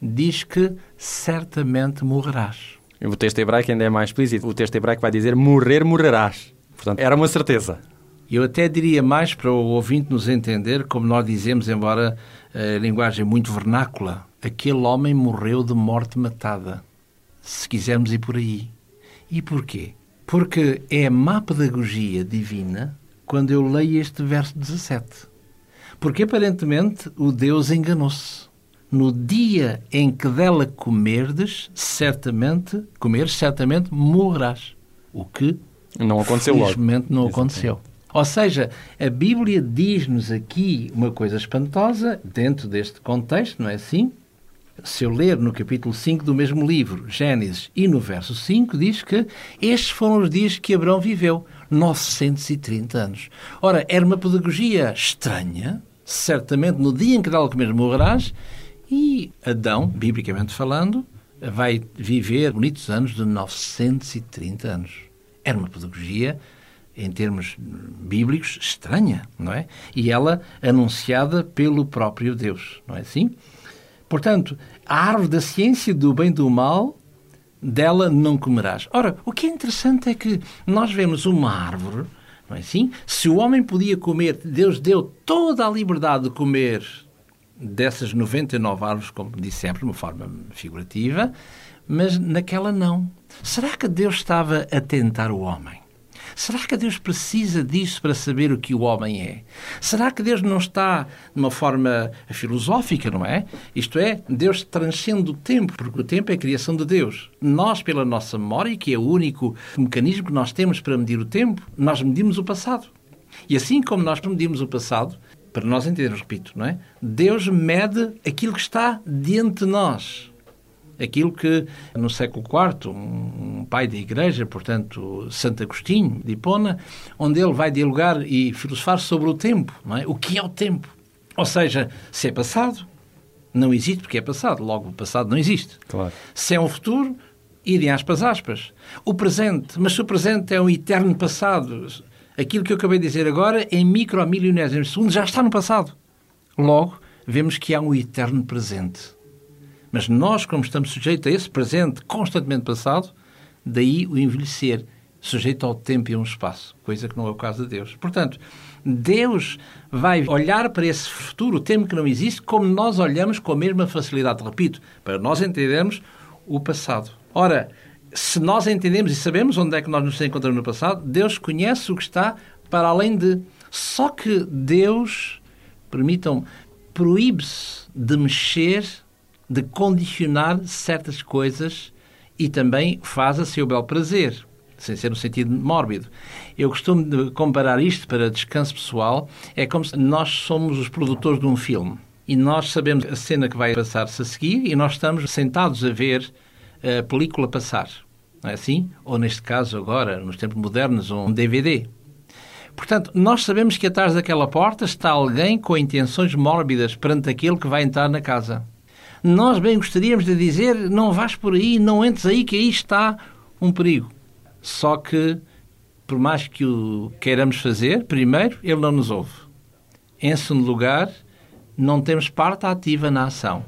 diz 0.03 0.45
que 0.45 0.75
certamente 0.95 2.05
morrerás. 2.05 2.75
O 3.03 3.17
texto 3.17 3.39
hebraico 3.39 3.71
ainda 3.73 3.85
é 3.85 3.89
mais 3.89 4.11
explícito. 4.11 4.47
O 4.47 4.53
texto 4.53 4.75
hebraico 4.75 5.01
vai 5.01 5.11
dizer 5.11 5.35
morrer, 5.35 5.83
morrerás. 5.83 6.55
Portanto, 6.77 6.99
era 6.99 7.17
uma 7.17 7.27
certeza. 7.27 7.79
Eu 8.31 8.43
até 8.43 8.69
diria 8.69 9.03
mais 9.03 9.33
para 9.33 9.51
o 9.51 9.57
ouvinte 9.57 10.11
nos 10.11 10.29
entender, 10.29 10.87
como 10.87 11.07
nós 11.07 11.25
dizemos, 11.25 11.67
embora 11.69 12.17
a 12.55 12.79
linguagem 12.79 13.25
muito 13.25 13.51
vernácula, 13.51 14.27
aquele 14.43 14.79
homem 14.79 15.15
morreu 15.15 15.65
de 15.65 15.73
morte 15.73 16.19
matada. 16.19 16.85
Se 17.41 17.67
quisermos 17.67 18.13
ir 18.13 18.19
por 18.19 18.37
aí. 18.37 18.69
E 19.31 19.41
porquê? 19.41 19.95
Porque 20.27 20.83
é 20.91 21.07
a 21.07 21.11
má 21.11 21.41
pedagogia 21.41 22.23
divina 22.23 22.99
quando 23.25 23.51
eu 23.51 23.67
leio 23.67 23.99
este 23.99 24.23
verso 24.23 24.59
17. 24.59 25.27
Porque 25.99 26.25
aparentemente 26.25 27.11
o 27.17 27.33
Deus 27.33 27.71
enganou-se. 27.71 28.47
No 28.91 29.11
dia 29.11 29.83
em 29.91 30.11
que 30.11 30.29
dela 30.29 30.67
comerdes, 30.67 31.71
certamente, 31.75 32.83
comeres, 32.99 33.33
certamente 33.33 33.93
morrerás. 33.93 34.75
O 35.13 35.25
que 35.25 35.59
não 35.99 36.21
aconteceu 36.21 36.55
felizmente 36.55 37.07
logo. 37.11 37.23
não 37.23 37.29
aconteceu. 37.29 37.81
Ou 38.13 38.25
seja, 38.25 38.71
a 38.99 39.11
Bíblia 39.11 39.61
diz-nos 39.61 40.31
aqui 40.31 40.91
uma 40.95 41.11
coisa 41.11 41.37
espantosa 41.37 42.21
dentro 42.25 42.67
deste 42.67 43.01
contexto, 43.01 43.63
não 43.63 43.69
é 43.69 43.75
assim? 43.75 44.13
Se 44.85 45.05
eu 45.05 45.11
ler 45.11 45.37
no 45.37 45.53
capítulo 45.53 45.93
5 45.93 46.25
do 46.25 46.35
mesmo 46.35 46.65
livro, 46.65 47.09
Gênesis, 47.09 47.71
e 47.75 47.89
no 47.89 47.99
verso 47.99 48.35
5, 48.35 48.79
diz 48.79 49.03
que 49.03 49.27
estes 49.61 49.91
foram 49.91 50.23
os 50.23 50.31
dias 50.31 50.59
que 50.59 50.73
Abraão 50.73 51.01
viveu, 51.01 51.45
930 51.71 52.97
anos. 52.99 53.31
Ora, 53.61 53.85
era 53.89 54.07
uma 54.07 54.17
pedagogia 54.17 54.93
estranha, 54.93 55.83
certamente 56.05 56.79
no 56.79 56.93
dia 56.93 57.17
em 57.17 57.23
que 57.23 57.29
dela 57.29 57.51
comer 57.51 57.75
morrerás, 57.75 58.33
e 58.91 59.33
Adão, 59.45 59.87
biblicamente 59.87 60.55
falando, 60.55 61.05
vai 61.41 61.83
viver 61.95 62.53
bonitos 62.53 62.89
anos 62.89 63.15
de 63.15 63.25
930 63.25 64.69
anos. 64.69 64.93
Era 65.45 65.59
uma 65.59 65.69
pedagogia 65.69 66.39
em 66.99 67.11
termos 67.13 67.57
bíblicos, 67.59 68.59
estranha, 68.61 69.23
não 69.39 69.53
é? 69.53 69.67
E 69.95 70.11
ela 70.11 70.43
anunciada 70.61 71.45
pelo 71.45 71.87
próprio 71.87 72.35
Deus, 72.35 72.83
não 72.87 72.97
é 72.97 73.01
assim? 73.01 73.31
Portanto, 74.09 74.59
a 74.85 74.97
árvore 74.97 75.29
da 75.29 75.41
ciência 75.41 75.95
do 75.95 76.13
bem 76.13 76.29
e 76.29 76.33
do 76.33 76.51
mal, 76.51 76.99
dela 77.63 78.11
não 78.11 78.37
comerás. 78.37 78.89
Ora, 78.93 79.17
o 79.25 79.33
que 79.33 79.47
é 79.47 79.51
interessante 79.51 80.09
é 80.09 80.15
que 80.15 80.41
nós 80.67 80.93
vemos 80.93 81.25
uma 81.25 81.53
árvore, 81.53 82.05
não 82.49 82.57
é 82.57 82.61
assim? 82.61 82.91
Se 83.07 83.29
o 83.29 83.37
homem 83.37 83.63
podia 83.63 83.97
comer, 83.97 84.41
Deus 84.45 84.81
deu 84.81 85.03
toda 85.25 85.67
a 85.67 85.71
liberdade 85.71 86.25
de 86.25 86.31
comer 86.31 86.85
dessas 87.55 88.13
99 88.13 88.85
árvores, 88.85 89.11
como 89.11 89.31
dissemos, 89.37 89.79
de 89.79 89.85
uma 89.85 89.95
forma 89.95 90.31
figurativa, 90.51 91.33
mas 91.87 92.19
naquela 92.19 92.73
não. 92.73 93.11
Será 93.43 93.77
que 93.77 93.87
Deus 93.87 94.17
estava 94.17 94.67
a 94.71 94.81
tentar 94.81 95.31
o 95.31 95.41
homem? 95.41 95.88
Será 96.39 96.61
que 96.61 96.77
Deus 96.77 96.99
precisa 96.99 97.65
disso 97.65 98.01
para 98.01 98.15
saber 98.15 98.53
o 98.53 98.59
que 98.59 98.73
o 98.73 98.83
homem 98.83 99.21
é? 99.21 99.43
Será 99.81 100.09
que 100.09 100.23
Deus 100.23 100.41
não 100.41 100.59
está 100.59 101.03
de 101.03 101.09
uma 101.35 101.51
forma 101.51 102.13
filosófica, 102.31 103.11
não 103.11 103.27
é? 103.27 103.45
Isto 103.75 103.99
é, 103.99 104.23
Deus 104.29 104.63
transcende 104.63 105.33
o 105.33 105.35
tempo, 105.35 105.73
porque 105.77 106.01
o 106.01 106.05
tempo 106.05 106.31
é 106.31 106.37
a 106.37 106.39
criação 106.39 106.77
de 106.77 106.85
Deus. 106.85 107.29
Nós, 107.41 107.83
pela 107.83 108.05
nossa 108.05 108.39
memória, 108.39 108.77
que 108.77 108.95
é 108.95 108.97
o 108.97 109.03
único 109.03 109.57
mecanismo 109.77 110.27
que 110.27 110.33
nós 110.33 110.53
temos 110.53 110.81
para 110.81 110.97
medir 110.97 111.19
o 111.19 111.25
tempo, 111.25 111.61
nós 111.77 112.01
medimos 112.03 112.39
o 112.39 112.45
passado. 112.45 112.87
E 113.49 113.57
assim 113.57 113.83
como 113.83 114.05
nós 114.05 114.21
medimos 114.21 114.61
o 114.61 114.69
passado, 114.69 115.19
para 115.53 115.67
nós 115.67 115.87
entendermos, 115.89 116.21
repito, 116.21 116.53
não 116.55 116.67
é? 116.67 116.79
Deus 117.03 117.49
mede 117.49 118.13
aquilo 118.25 118.53
que 118.53 118.61
está 118.61 119.01
diante 119.05 119.65
de 119.65 119.67
nós 119.67 120.28
aquilo 121.01 121.33
que 121.33 121.67
no 121.95 122.11
século 122.11 122.45
IV, 122.45 122.91
um 122.91 123.65
pai 123.65 123.87
da 123.87 123.97
igreja, 123.97 124.45
portanto, 124.45 125.29
Santo 125.31 125.63
Agostinho 125.63 126.21
de 126.25 126.33
Hipona, 126.33 126.79
onde 127.19 127.41
ele 127.41 127.53
vai 127.53 127.71
dialogar 127.71 128.23
e 128.27 128.53
filosofar 128.53 128.99
sobre 128.99 129.29
o 129.29 129.35
tempo, 129.35 129.73
não 129.85 129.97
é? 129.97 130.07
O 130.07 130.15
que 130.15 130.39
é 130.39 130.43
o 130.43 130.49
tempo? 130.49 130.89
Ou 131.37 131.45
seja, 131.45 131.89
se 132.11 132.29
é 132.29 132.33
passado, 132.33 132.87
não 133.55 133.73
existe 133.73 134.03
porque 134.03 134.19
é 134.19 134.21
passado, 134.21 134.63
logo 134.63 134.89
o 134.89 134.93
passado 134.93 135.31
não 135.31 135.39
existe. 135.39 135.79
Claro. 135.87 136.13
Se 136.35 136.55
é 136.55 136.61
um 136.61 136.69
futuro, 136.69 137.17
idem 137.65 137.91
aspas 137.91 138.23
aspas. 138.23 138.73
O 139.05 139.15
presente, 139.15 139.79
mas 139.79 139.93
se 139.93 140.01
o 140.01 140.05
presente 140.05 140.55
é 140.55 140.61
um 140.61 140.69
eterno 140.69 141.15
passado, 141.15 141.87
aquilo 142.37 142.65
que 142.65 142.73
eu 142.73 142.77
acabei 142.77 142.99
de 142.99 143.07
dizer 143.07 143.27
agora, 143.27 143.67
em 143.71 143.85
micro 143.85 144.27
milionésimos 144.27 144.89
de 144.89 144.93
segundo, 144.95 145.13
já 145.13 145.25
está 145.25 145.43
no 145.43 145.51
passado. 145.51 145.93
Logo, 146.57 146.99
vemos 147.27 147.59
que 147.59 147.75
há 147.75 147.81
um 147.81 147.95
eterno 147.95 148.45
presente. 148.45 149.18
Mas 149.91 150.09
nós, 150.09 150.45
como 150.45 150.65
estamos 150.65 150.91
sujeitos 150.91 151.31
a 151.31 151.35
esse 151.35 151.49
presente 151.49 152.03
constantemente 152.05 152.65
passado, 152.65 153.13
daí 153.65 154.07
o 154.07 154.19
envelhecer, 154.19 154.85
sujeito 155.21 155.67
ao 155.67 155.75
tempo 155.75 156.11
e 156.11 156.15
a 156.15 156.19
um 156.19 156.23
espaço, 156.23 156.77
coisa 156.83 157.09
que 157.09 157.17
não 157.17 157.27
é 157.27 157.31
o 157.31 157.35
caso 157.35 157.65
de 157.65 157.71
Deus. 157.71 157.97
Portanto, 157.97 158.39
Deus 158.85 159.59
vai 159.91 160.27
olhar 160.29 160.71
para 160.71 160.87
esse 160.87 161.09
futuro, 161.09 161.57
o 161.57 161.61
tempo 161.61 161.89
que 161.89 161.97
não 161.97 162.07
existe, 162.07 162.41
como 162.41 162.65
nós 162.65 162.99
olhamos 162.99 163.39
com 163.39 163.53
a 163.53 163.57
mesma 163.57 163.87
facilidade, 163.87 164.45
repito, 164.45 164.81
para 165.03 165.19
nós 165.19 165.43
entendermos 165.43 166.03
o 166.47 166.61
passado. 166.61 167.11
Ora, 167.35 167.69
se 168.13 168.41
nós 168.41 168.67
entendemos 168.67 169.13
e 169.13 169.17
sabemos 169.17 169.59
onde 169.59 169.77
é 169.77 169.83
que 169.83 169.91
nós 169.91 170.03
nos 170.05 170.21
encontramos 170.21 170.57
no 170.57 170.63
passado, 170.63 171.05
Deus 171.05 171.37
conhece 171.37 171.91
o 171.93 171.97
que 171.97 172.03
está 172.03 172.37
para 172.71 172.89
além 172.89 173.17
de. 173.17 173.41
Só 173.71 174.09
que 174.09 174.47
Deus, 174.49 175.43
permitam, 175.91 176.45
proíbe-se 176.95 177.89
de 177.95 178.17
mexer 178.17 178.85
de 179.49 179.63
condicionar 179.63 180.59
certas 180.65 181.23
coisas 181.23 181.93
e 182.39 182.49
também 182.49 183.01
faz 183.03 183.41
a 183.41 183.45
seu 183.45 183.67
bel 183.67 183.83
prazer, 183.83 184.47
sem 184.77 184.95
ser 184.95 185.11
no 185.11 185.17
sentido 185.17 185.51
mórbido. 185.51 186.09
Eu 186.57 186.69
costumo 186.69 187.31
comparar 187.33 187.83
isto 187.83 188.07
para 188.07 188.31
descanso 188.31 188.75
pessoal, 188.75 189.29
é 189.57 189.67
como 189.67 189.85
se 189.85 189.97
nós 189.97 190.29
somos 190.29 190.79
os 190.79 190.89
produtores 190.89 191.41
de 191.41 191.47
um 191.47 191.57
filme 191.57 191.99
e 192.27 192.37
nós 192.37 192.71
sabemos 192.71 193.07
a 193.07 193.17
cena 193.17 193.49
que 193.49 193.57
vai 193.57 193.75
passar-se 193.75 194.21
a 194.21 194.25
seguir 194.25 194.67
e 194.67 194.77
nós 194.77 194.93
estamos 194.93 195.29
sentados 195.31 195.83
a 195.85 195.91
ver 195.91 196.31
a 196.83 197.03
película 197.03 197.49
passar. 197.49 197.89
Não 198.43 198.51
é 198.51 198.55
assim? 198.55 198.91
Ou 199.05 199.19
neste 199.19 199.43
caso 199.43 199.77
agora, 199.77 200.19
nos 200.19 200.37
tempos 200.37 200.57
modernos, 200.57 201.11
um 201.11 201.33
DVD. 201.33 201.89
Portanto, 202.77 203.11
nós 203.13 203.45
sabemos 203.45 203.77
que 203.77 203.89
atrás 203.89 204.15
daquela 204.15 204.47
porta 204.47 204.85
está 204.85 205.11
alguém 205.11 205.59
com 205.59 205.77
intenções 205.77 206.35
mórbidas 206.35 206.95
perante 206.95 207.29
aquele 207.29 207.57
que 207.57 207.67
vai 207.67 207.83
entrar 207.83 208.09
na 208.09 208.21
casa. 208.21 208.65
Nós 209.23 209.59
bem 209.59 209.77
gostaríamos 209.77 210.25
de 210.25 210.35
dizer: 210.35 210.75
não 210.75 211.13
vais 211.13 211.35
por 211.35 211.55
aí, 211.55 211.79
não 211.79 212.05
entres 212.05 212.27
aí, 212.27 212.45
que 212.45 212.57
aí 212.57 212.69
está 212.69 213.17
um 213.61 213.73
perigo. 213.73 214.11
Só 214.61 214.97
que, 214.97 215.39
por 216.07 216.19
mais 216.19 216.49
que 216.49 216.65
o 216.65 217.13
queiramos 217.21 217.57
fazer, 217.57 218.05
primeiro, 218.05 218.59
ele 218.63 218.81
não 218.81 218.93
nos 218.93 219.11
ouve. 219.11 219.33
Em 220.21 220.35
segundo 220.37 220.67
lugar, 220.67 221.11
não 221.77 222.01
temos 222.01 222.29
parte 222.29 222.67
ativa 222.67 223.11
na 223.11 223.25
ação, 223.25 223.65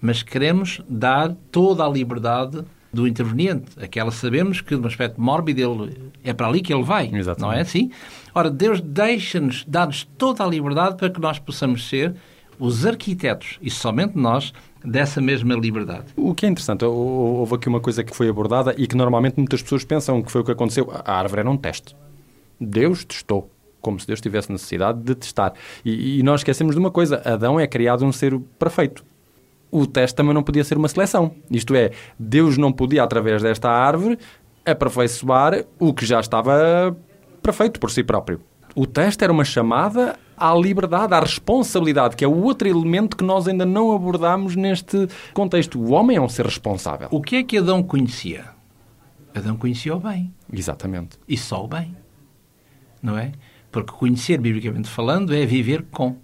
mas 0.00 0.22
queremos 0.22 0.80
dar 0.88 1.34
toda 1.50 1.84
a 1.84 1.88
liberdade 1.88 2.64
do 2.92 3.06
interveniente. 3.06 3.66
Aquela 3.80 4.10
sabemos 4.10 4.60
que, 4.60 4.76
no 4.76 4.86
aspecto 4.86 5.20
mórbido, 5.20 5.60
ele, 5.60 6.12
é 6.24 6.32
para 6.32 6.48
ali 6.48 6.60
que 6.60 6.72
ele 6.72 6.82
vai. 6.82 7.10
Exatamente. 7.12 7.40
Não 7.40 7.52
é 7.52 7.60
assim? 7.60 7.90
Ora, 8.34 8.50
Deus 8.50 8.80
deixa-nos, 8.80 9.64
dá-nos 9.66 10.04
toda 10.18 10.44
a 10.44 10.46
liberdade 10.46 10.96
para 10.96 11.10
que 11.10 11.20
nós 11.20 11.38
possamos 11.38 11.88
ser 11.88 12.14
os 12.60 12.86
arquitetos, 12.86 13.58
e 13.62 13.70
somente 13.70 14.16
nós, 14.16 14.52
dessa 14.84 15.20
mesma 15.20 15.54
liberdade. 15.54 16.12
O 16.14 16.34
que 16.34 16.44
é 16.46 16.48
interessante, 16.48 16.84
houve 16.84 17.54
aqui 17.54 17.68
uma 17.68 17.80
coisa 17.80 18.04
que 18.04 18.14
foi 18.14 18.28
abordada 18.28 18.74
e 18.76 18.86
que 18.86 18.94
normalmente 18.94 19.38
muitas 19.38 19.62
pessoas 19.62 19.82
pensam 19.82 20.22
que 20.22 20.30
foi 20.30 20.42
o 20.42 20.44
que 20.44 20.52
aconteceu. 20.52 20.88
A 21.04 21.14
árvore 21.14 21.40
era 21.40 21.50
um 21.50 21.56
teste. 21.56 21.96
Deus 22.60 23.04
testou, 23.04 23.50
como 23.80 23.98
se 23.98 24.06
Deus 24.06 24.20
tivesse 24.20 24.52
necessidade 24.52 25.00
de 25.00 25.14
testar. 25.14 25.54
E, 25.84 26.18
e 26.18 26.22
nós 26.22 26.40
esquecemos 26.40 26.74
de 26.74 26.78
uma 26.78 26.90
coisa: 26.90 27.22
Adão 27.24 27.58
é 27.58 27.66
criado 27.66 28.04
um 28.04 28.12
ser 28.12 28.38
perfeito. 28.58 29.04
O 29.70 29.86
teste 29.86 30.16
também 30.16 30.34
não 30.34 30.42
podia 30.42 30.64
ser 30.64 30.76
uma 30.76 30.88
seleção. 30.88 31.34
Isto 31.50 31.74
é, 31.74 31.92
Deus 32.18 32.58
não 32.58 32.72
podia, 32.72 33.02
através 33.02 33.40
desta 33.40 33.70
árvore, 33.70 34.18
aperfeiçoar 34.66 35.64
o 35.78 35.94
que 35.94 36.04
já 36.04 36.20
estava 36.20 36.96
perfeito 37.40 37.80
por 37.80 37.90
si 37.90 38.02
próprio. 38.02 38.40
O 38.74 38.86
teste 38.86 39.24
era 39.24 39.32
uma 39.32 39.44
chamada 39.44 40.18
à 40.40 40.54
liberdade, 40.54 41.12
à 41.12 41.20
responsabilidade, 41.20 42.16
que 42.16 42.24
é 42.24 42.28
o 42.28 42.42
outro 42.42 42.66
elemento 42.66 43.16
que 43.16 43.22
nós 43.22 43.46
ainda 43.46 43.66
não 43.66 43.92
abordamos 43.92 44.56
neste 44.56 45.06
contexto. 45.34 45.78
O 45.78 45.92
homem 45.92 46.16
é 46.16 46.20
um 46.20 46.28
ser 46.28 46.46
responsável. 46.46 47.08
O 47.10 47.20
que 47.20 47.36
é 47.36 47.42
que 47.44 47.58
Adão 47.58 47.82
conhecia? 47.82 48.46
Adão 49.34 49.56
conhecia 49.56 49.94
o 49.94 50.00
bem. 50.00 50.32
Exatamente. 50.50 51.18
E 51.28 51.36
só 51.36 51.62
o 51.62 51.68
bem. 51.68 51.94
Não 53.02 53.18
é? 53.18 53.32
Porque 53.70 53.92
conhecer, 53.92 54.40
biblicamente 54.40 54.88
falando, 54.88 55.34
é 55.34 55.44
viver 55.44 55.84
com 55.90 56.16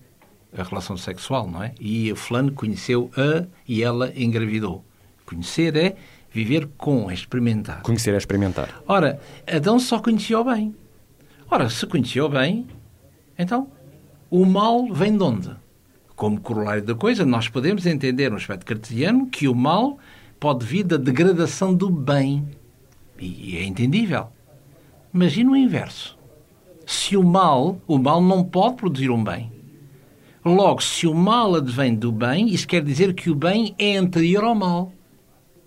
a 0.57 0.63
relação 0.63 0.97
sexual, 0.97 1.49
não 1.49 1.63
é? 1.63 1.73
E 1.79 2.11
o 2.11 2.17
fulano 2.17 2.51
conheceu 2.53 3.11
a 3.17 3.47
e 3.69 3.83
ela 3.83 4.13
engravidou. 4.17 4.85
Conhecer 5.25 5.77
é 5.77 5.97
viver 6.31 6.69
com, 6.79 7.11
é 7.11 7.15
experimentar. 7.15 7.83
Conhecer 7.83 8.15
é 8.15 8.17
experimentar. 8.17 8.83
Ora, 8.87 9.21
Adão 9.47 9.79
só 9.79 10.01
conhecia 10.01 10.41
o 10.41 10.45
bem. 10.45 10.75
Ora, 11.51 11.69
se 11.69 11.87
conhecia 11.87 12.25
o 12.25 12.29
bem, 12.29 12.67
então 13.39 13.71
o 14.31 14.45
mal 14.45 14.93
vem 14.93 15.17
de 15.17 15.23
onde? 15.23 15.51
Como 16.15 16.41
corolário 16.41 16.83
da 16.83 16.95
coisa, 16.95 17.25
nós 17.25 17.49
podemos 17.49 17.87
entender 17.87 18.31
no 18.31 18.37
aspecto 18.37 18.67
cartesiano 18.67 19.27
que 19.27 19.47
o 19.47 19.55
mal 19.55 19.99
pode 20.41 20.65
vir 20.65 20.85
da 20.85 20.97
degradação 20.97 21.75
do 21.75 21.91
bem. 21.91 22.47
E 23.19 23.57
é 23.57 23.65
entendível. 23.65 24.29
Imagina 25.13 25.53
o 25.53 25.57
inverso. 25.57 26.19
Se 26.87 27.17
o 27.17 27.23
mal, 27.23 27.81
o 27.87 27.99
mal 27.99 28.21
não 28.23 28.45
pode 28.45 28.77
produzir 28.77 29.11
um 29.11 29.23
bem. 29.23 29.53
Logo, 30.45 30.81
se 30.81 31.07
o 31.07 31.15
mal 31.15 31.57
advém 31.57 31.95
do 31.95 32.13
bem, 32.13 32.49
isso 32.49 32.69
quer 32.69 32.83
dizer 32.83 33.15
que 33.15 33.29
o 33.31 33.35
bem 33.35 33.75
é 33.79 33.97
anterior 33.97 34.45
ao 34.45 34.55
mal. 34.55 34.93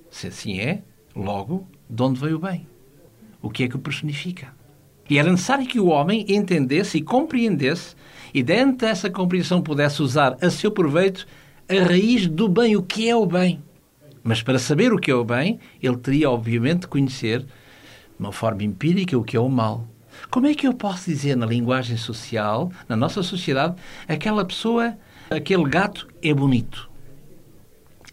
Se 0.10 0.28
assim 0.28 0.60
é, 0.60 0.82
logo, 1.16 1.68
de 1.90 2.02
onde 2.02 2.20
veio 2.20 2.38
o 2.38 2.40
bem? 2.40 2.66
O 3.42 3.50
que 3.50 3.64
é 3.64 3.68
que 3.68 3.76
o 3.76 3.80
personifica? 3.80 4.54
E 5.10 5.18
era 5.18 5.32
necessário 5.32 5.66
que 5.66 5.80
o 5.80 5.88
homem 5.88 6.26
entendesse 6.30 7.00
e 7.00 7.02
compreendesse, 7.02 7.96
e 8.34 8.44
dentro 8.44 8.78
dessa 8.78 9.10
compreensão 9.10 9.62
pudesse 9.62 10.02
usar 10.02 10.38
a 10.42 10.50
seu 10.50 10.72
proveito 10.72 11.26
a 11.70 11.84
raiz 11.84 12.28
do 12.28 12.48
bem, 12.48 12.76
o 12.76 12.82
que 12.82 13.10
é 13.10 13.16
o 13.16 13.26
bem. 13.26 13.62
Mas 14.24 14.42
para 14.42 14.60
saber 14.60 14.92
o 14.92 14.98
que 14.98 15.12
é 15.12 15.16
o 15.16 15.24
bem, 15.24 15.60
ele 15.82 15.98
teria, 15.98 16.30
obviamente, 16.30 16.82
de 16.82 16.88
conhecer, 16.88 17.42
de 17.42 17.48
uma 18.20 18.32
forma 18.32 18.64
empírica, 18.64 19.18
o 19.18 19.24
que 19.24 19.38
é 19.38 19.40
o 19.40 19.50
mal. 19.50 19.88
Como 20.30 20.48
é 20.48 20.54
que 20.54 20.68
eu 20.68 20.74
posso 20.74 21.10
dizer 21.10 21.38
na 21.38 21.46
linguagem 21.46 21.96
social, 21.96 22.72
na 22.88 22.96
nossa 22.96 23.24
sociedade, 23.24 23.76
aquela 24.08 24.44
pessoa, 24.44 24.98
aquele 25.30 25.64
gato 25.64 26.08
é 26.22 26.34
bonito? 26.34 26.90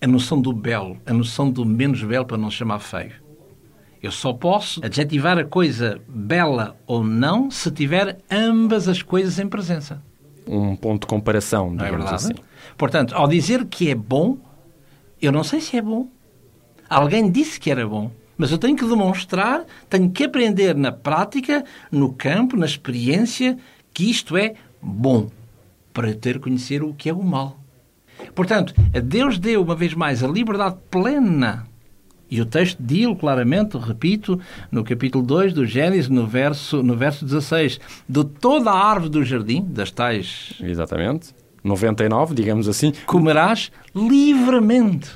A 0.00 0.06
noção 0.06 0.40
do 0.40 0.52
belo, 0.52 0.98
a 1.06 1.12
noção 1.12 1.50
do 1.50 1.64
menos 1.64 2.02
belo 2.02 2.26
para 2.26 2.36
não 2.36 2.50
chamar 2.50 2.78
feio. 2.78 3.25
Eu 4.02 4.10
só 4.12 4.32
posso 4.32 4.84
adjetivar 4.84 5.38
a 5.38 5.44
coisa 5.44 6.00
bela 6.08 6.76
ou 6.86 7.02
não 7.02 7.50
se 7.50 7.70
tiver 7.70 8.18
ambas 8.30 8.88
as 8.88 9.02
coisas 9.02 9.38
em 9.38 9.48
presença. 9.48 10.02
Um 10.46 10.76
ponto 10.76 11.02
de 11.02 11.06
comparação, 11.08 11.70
Não 11.70 11.84
é 11.84 11.86
digamos 11.90 12.10
verdade? 12.10 12.24
assim. 12.32 12.34
Portanto, 12.76 13.14
ao 13.14 13.26
dizer 13.26 13.64
que 13.66 13.90
é 13.90 13.94
bom, 13.94 14.38
eu 15.20 15.32
não 15.32 15.42
sei 15.42 15.60
se 15.60 15.76
é 15.76 15.82
bom. 15.82 16.08
Alguém 16.88 17.30
disse 17.30 17.58
que 17.58 17.70
era 17.70 17.86
bom, 17.88 18.12
mas 18.38 18.52
eu 18.52 18.58
tenho 18.58 18.76
que 18.76 18.86
demonstrar, 18.86 19.64
tenho 19.90 20.08
que 20.10 20.24
aprender 20.24 20.76
na 20.76 20.92
prática, 20.92 21.64
no 21.90 22.12
campo, 22.12 22.56
na 22.56 22.66
experiência, 22.66 23.58
que 23.92 24.08
isto 24.08 24.36
é 24.36 24.54
bom, 24.80 25.28
para 25.92 26.14
ter 26.14 26.38
conhecer 26.38 26.82
o 26.82 26.94
que 26.94 27.08
é 27.08 27.12
o 27.12 27.22
mal. 27.24 27.58
Portanto, 28.34 28.72
a 28.94 29.00
Deus 29.00 29.38
deu 29.38 29.62
uma 29.62 29.74
vez 29.74 29.94
mais 29.94 30.22
a 30.22 30.28
liberdade 30.28 30.76
plena. 30.90 31.66
E 32.28 32.40
o 32.40 32.46
texto 32.46 32.78
diz 32.80 33.06
claramente, 33.18 33.78
repito, 33.78 34.40
no 34.70 34.82
capítulo 34.82 35.24
2 35.24 35.52
do 35.52 35.64
Gênesis, 35.64 36.08
no 36.08 36.26
verso, 36.26 36.82
no 36.82 36.96
verso 36.96 37.24
16, 37.24 37.78
de 38.08 38.24
toda 38.24 38.70
a 38.70 38.84
árvore 38.90 39.10
do 39.10 39.24
jardim, 39.24 39.64
das 39.68 39.90
tais 39.90 40.54
Exatamente. 40.60 41.34
99, 41.62 42.34
digamos 42.34 42.68
assim. 42.68 42.92
comerás 43.06 43.70
livremente. 43.94 45.10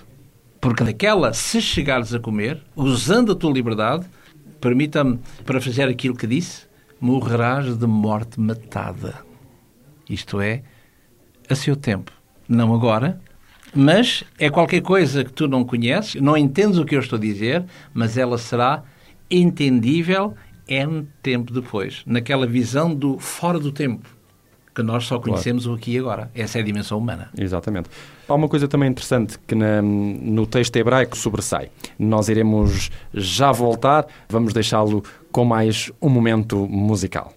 Porque 0.60 0.84
daquela, 0.84 1.32
se 1.32 1.60
chegares 1.60 2.12
a 2.14 2.20
comer, 2.20 2.62
usando 2.76 3.32
a 3.32 3.34
tua 3.34 3.52
liberdade, 3.52 4.06
permita-me, 4.60 5.18
para 5.44 5.60
fazer 5.60 5.88
aquilo 5.88 6.14
que 6.14 6.26
disse, 6.26 6.66
morrerás 7.00 7.76
de 7.76 7.86
morte 7.86 8.38
matada. 8.38 9.14
Isto 10.08 10.40
é, 10.40 10.62
a 11.48 11.54
seu 11.54 11.74
tempo. 11.74 12.12
Não 12.48 12.74
agora, 12.74 13.20
mas 13.74 14.24
é 14.38 14.48
qualquer 14.50 14.80
coisa 14.82 15.24
que 15.24 15.32
tu 15.32 15.46
não 15.48 15.64
conheces, 15.64 16.20
não 16.20 16.36
entendes 16.36 16.78
o 16.78 16.84
que 16.84 16.94
eu 16.96 17.00
estou 17.00 17.16
a 17.16 17.20
dizer, 17.20 17.64
mas 17.94 18.16
ela 18.16 18.36
será 18.38 18.82
entendível 19.30 20.34
em 20.68 21.06
tempo 21.22 21.52
depois, 21.52 22.02
naquela 22.06 22.46
visão 22.46 22.94
do 22.94 23.18
fora 23.18 23.58
do 23.58 23.72
tempo, 23.72 24.08
que 24.74 24.82
nós 24.82 25.04
só 25.04 25.18
conhecemos 25.18 25.66
o 25.66 25.74
aqui 25.74 25.92
e 25.92 25.98
agora. 25.98 26.30
Essa 26.34 26.58
é 26.58 26.62
a 26.62 26.64
dimensão 26.64 26.98
humana. 26.98 27.28
Exatamente. 27.36 27.88
Há 28.28 28.34
uma 28.34 28.48
coisa 28.48 28.68
também 28.68 28.88
interessante 28.88 29.36
que 29.46 29.54
na- 29.54 29.82
no 29.82 30.46
texto 30.46 30.76
hebraico 30.76 31.16
sobressai. 31.16 31.70
Nós 31.98 32.28
iremos 32.28 32.90
já 33.12 33.50
voltar, 33.50 34.06
vamos 34.28 34.52
deixá-lo 34.52 35.02
com 35.32 35.44
mais 35.44 35.90
um 36.00 36.08
momento 36.08 36.68
musical. 36.68 37.32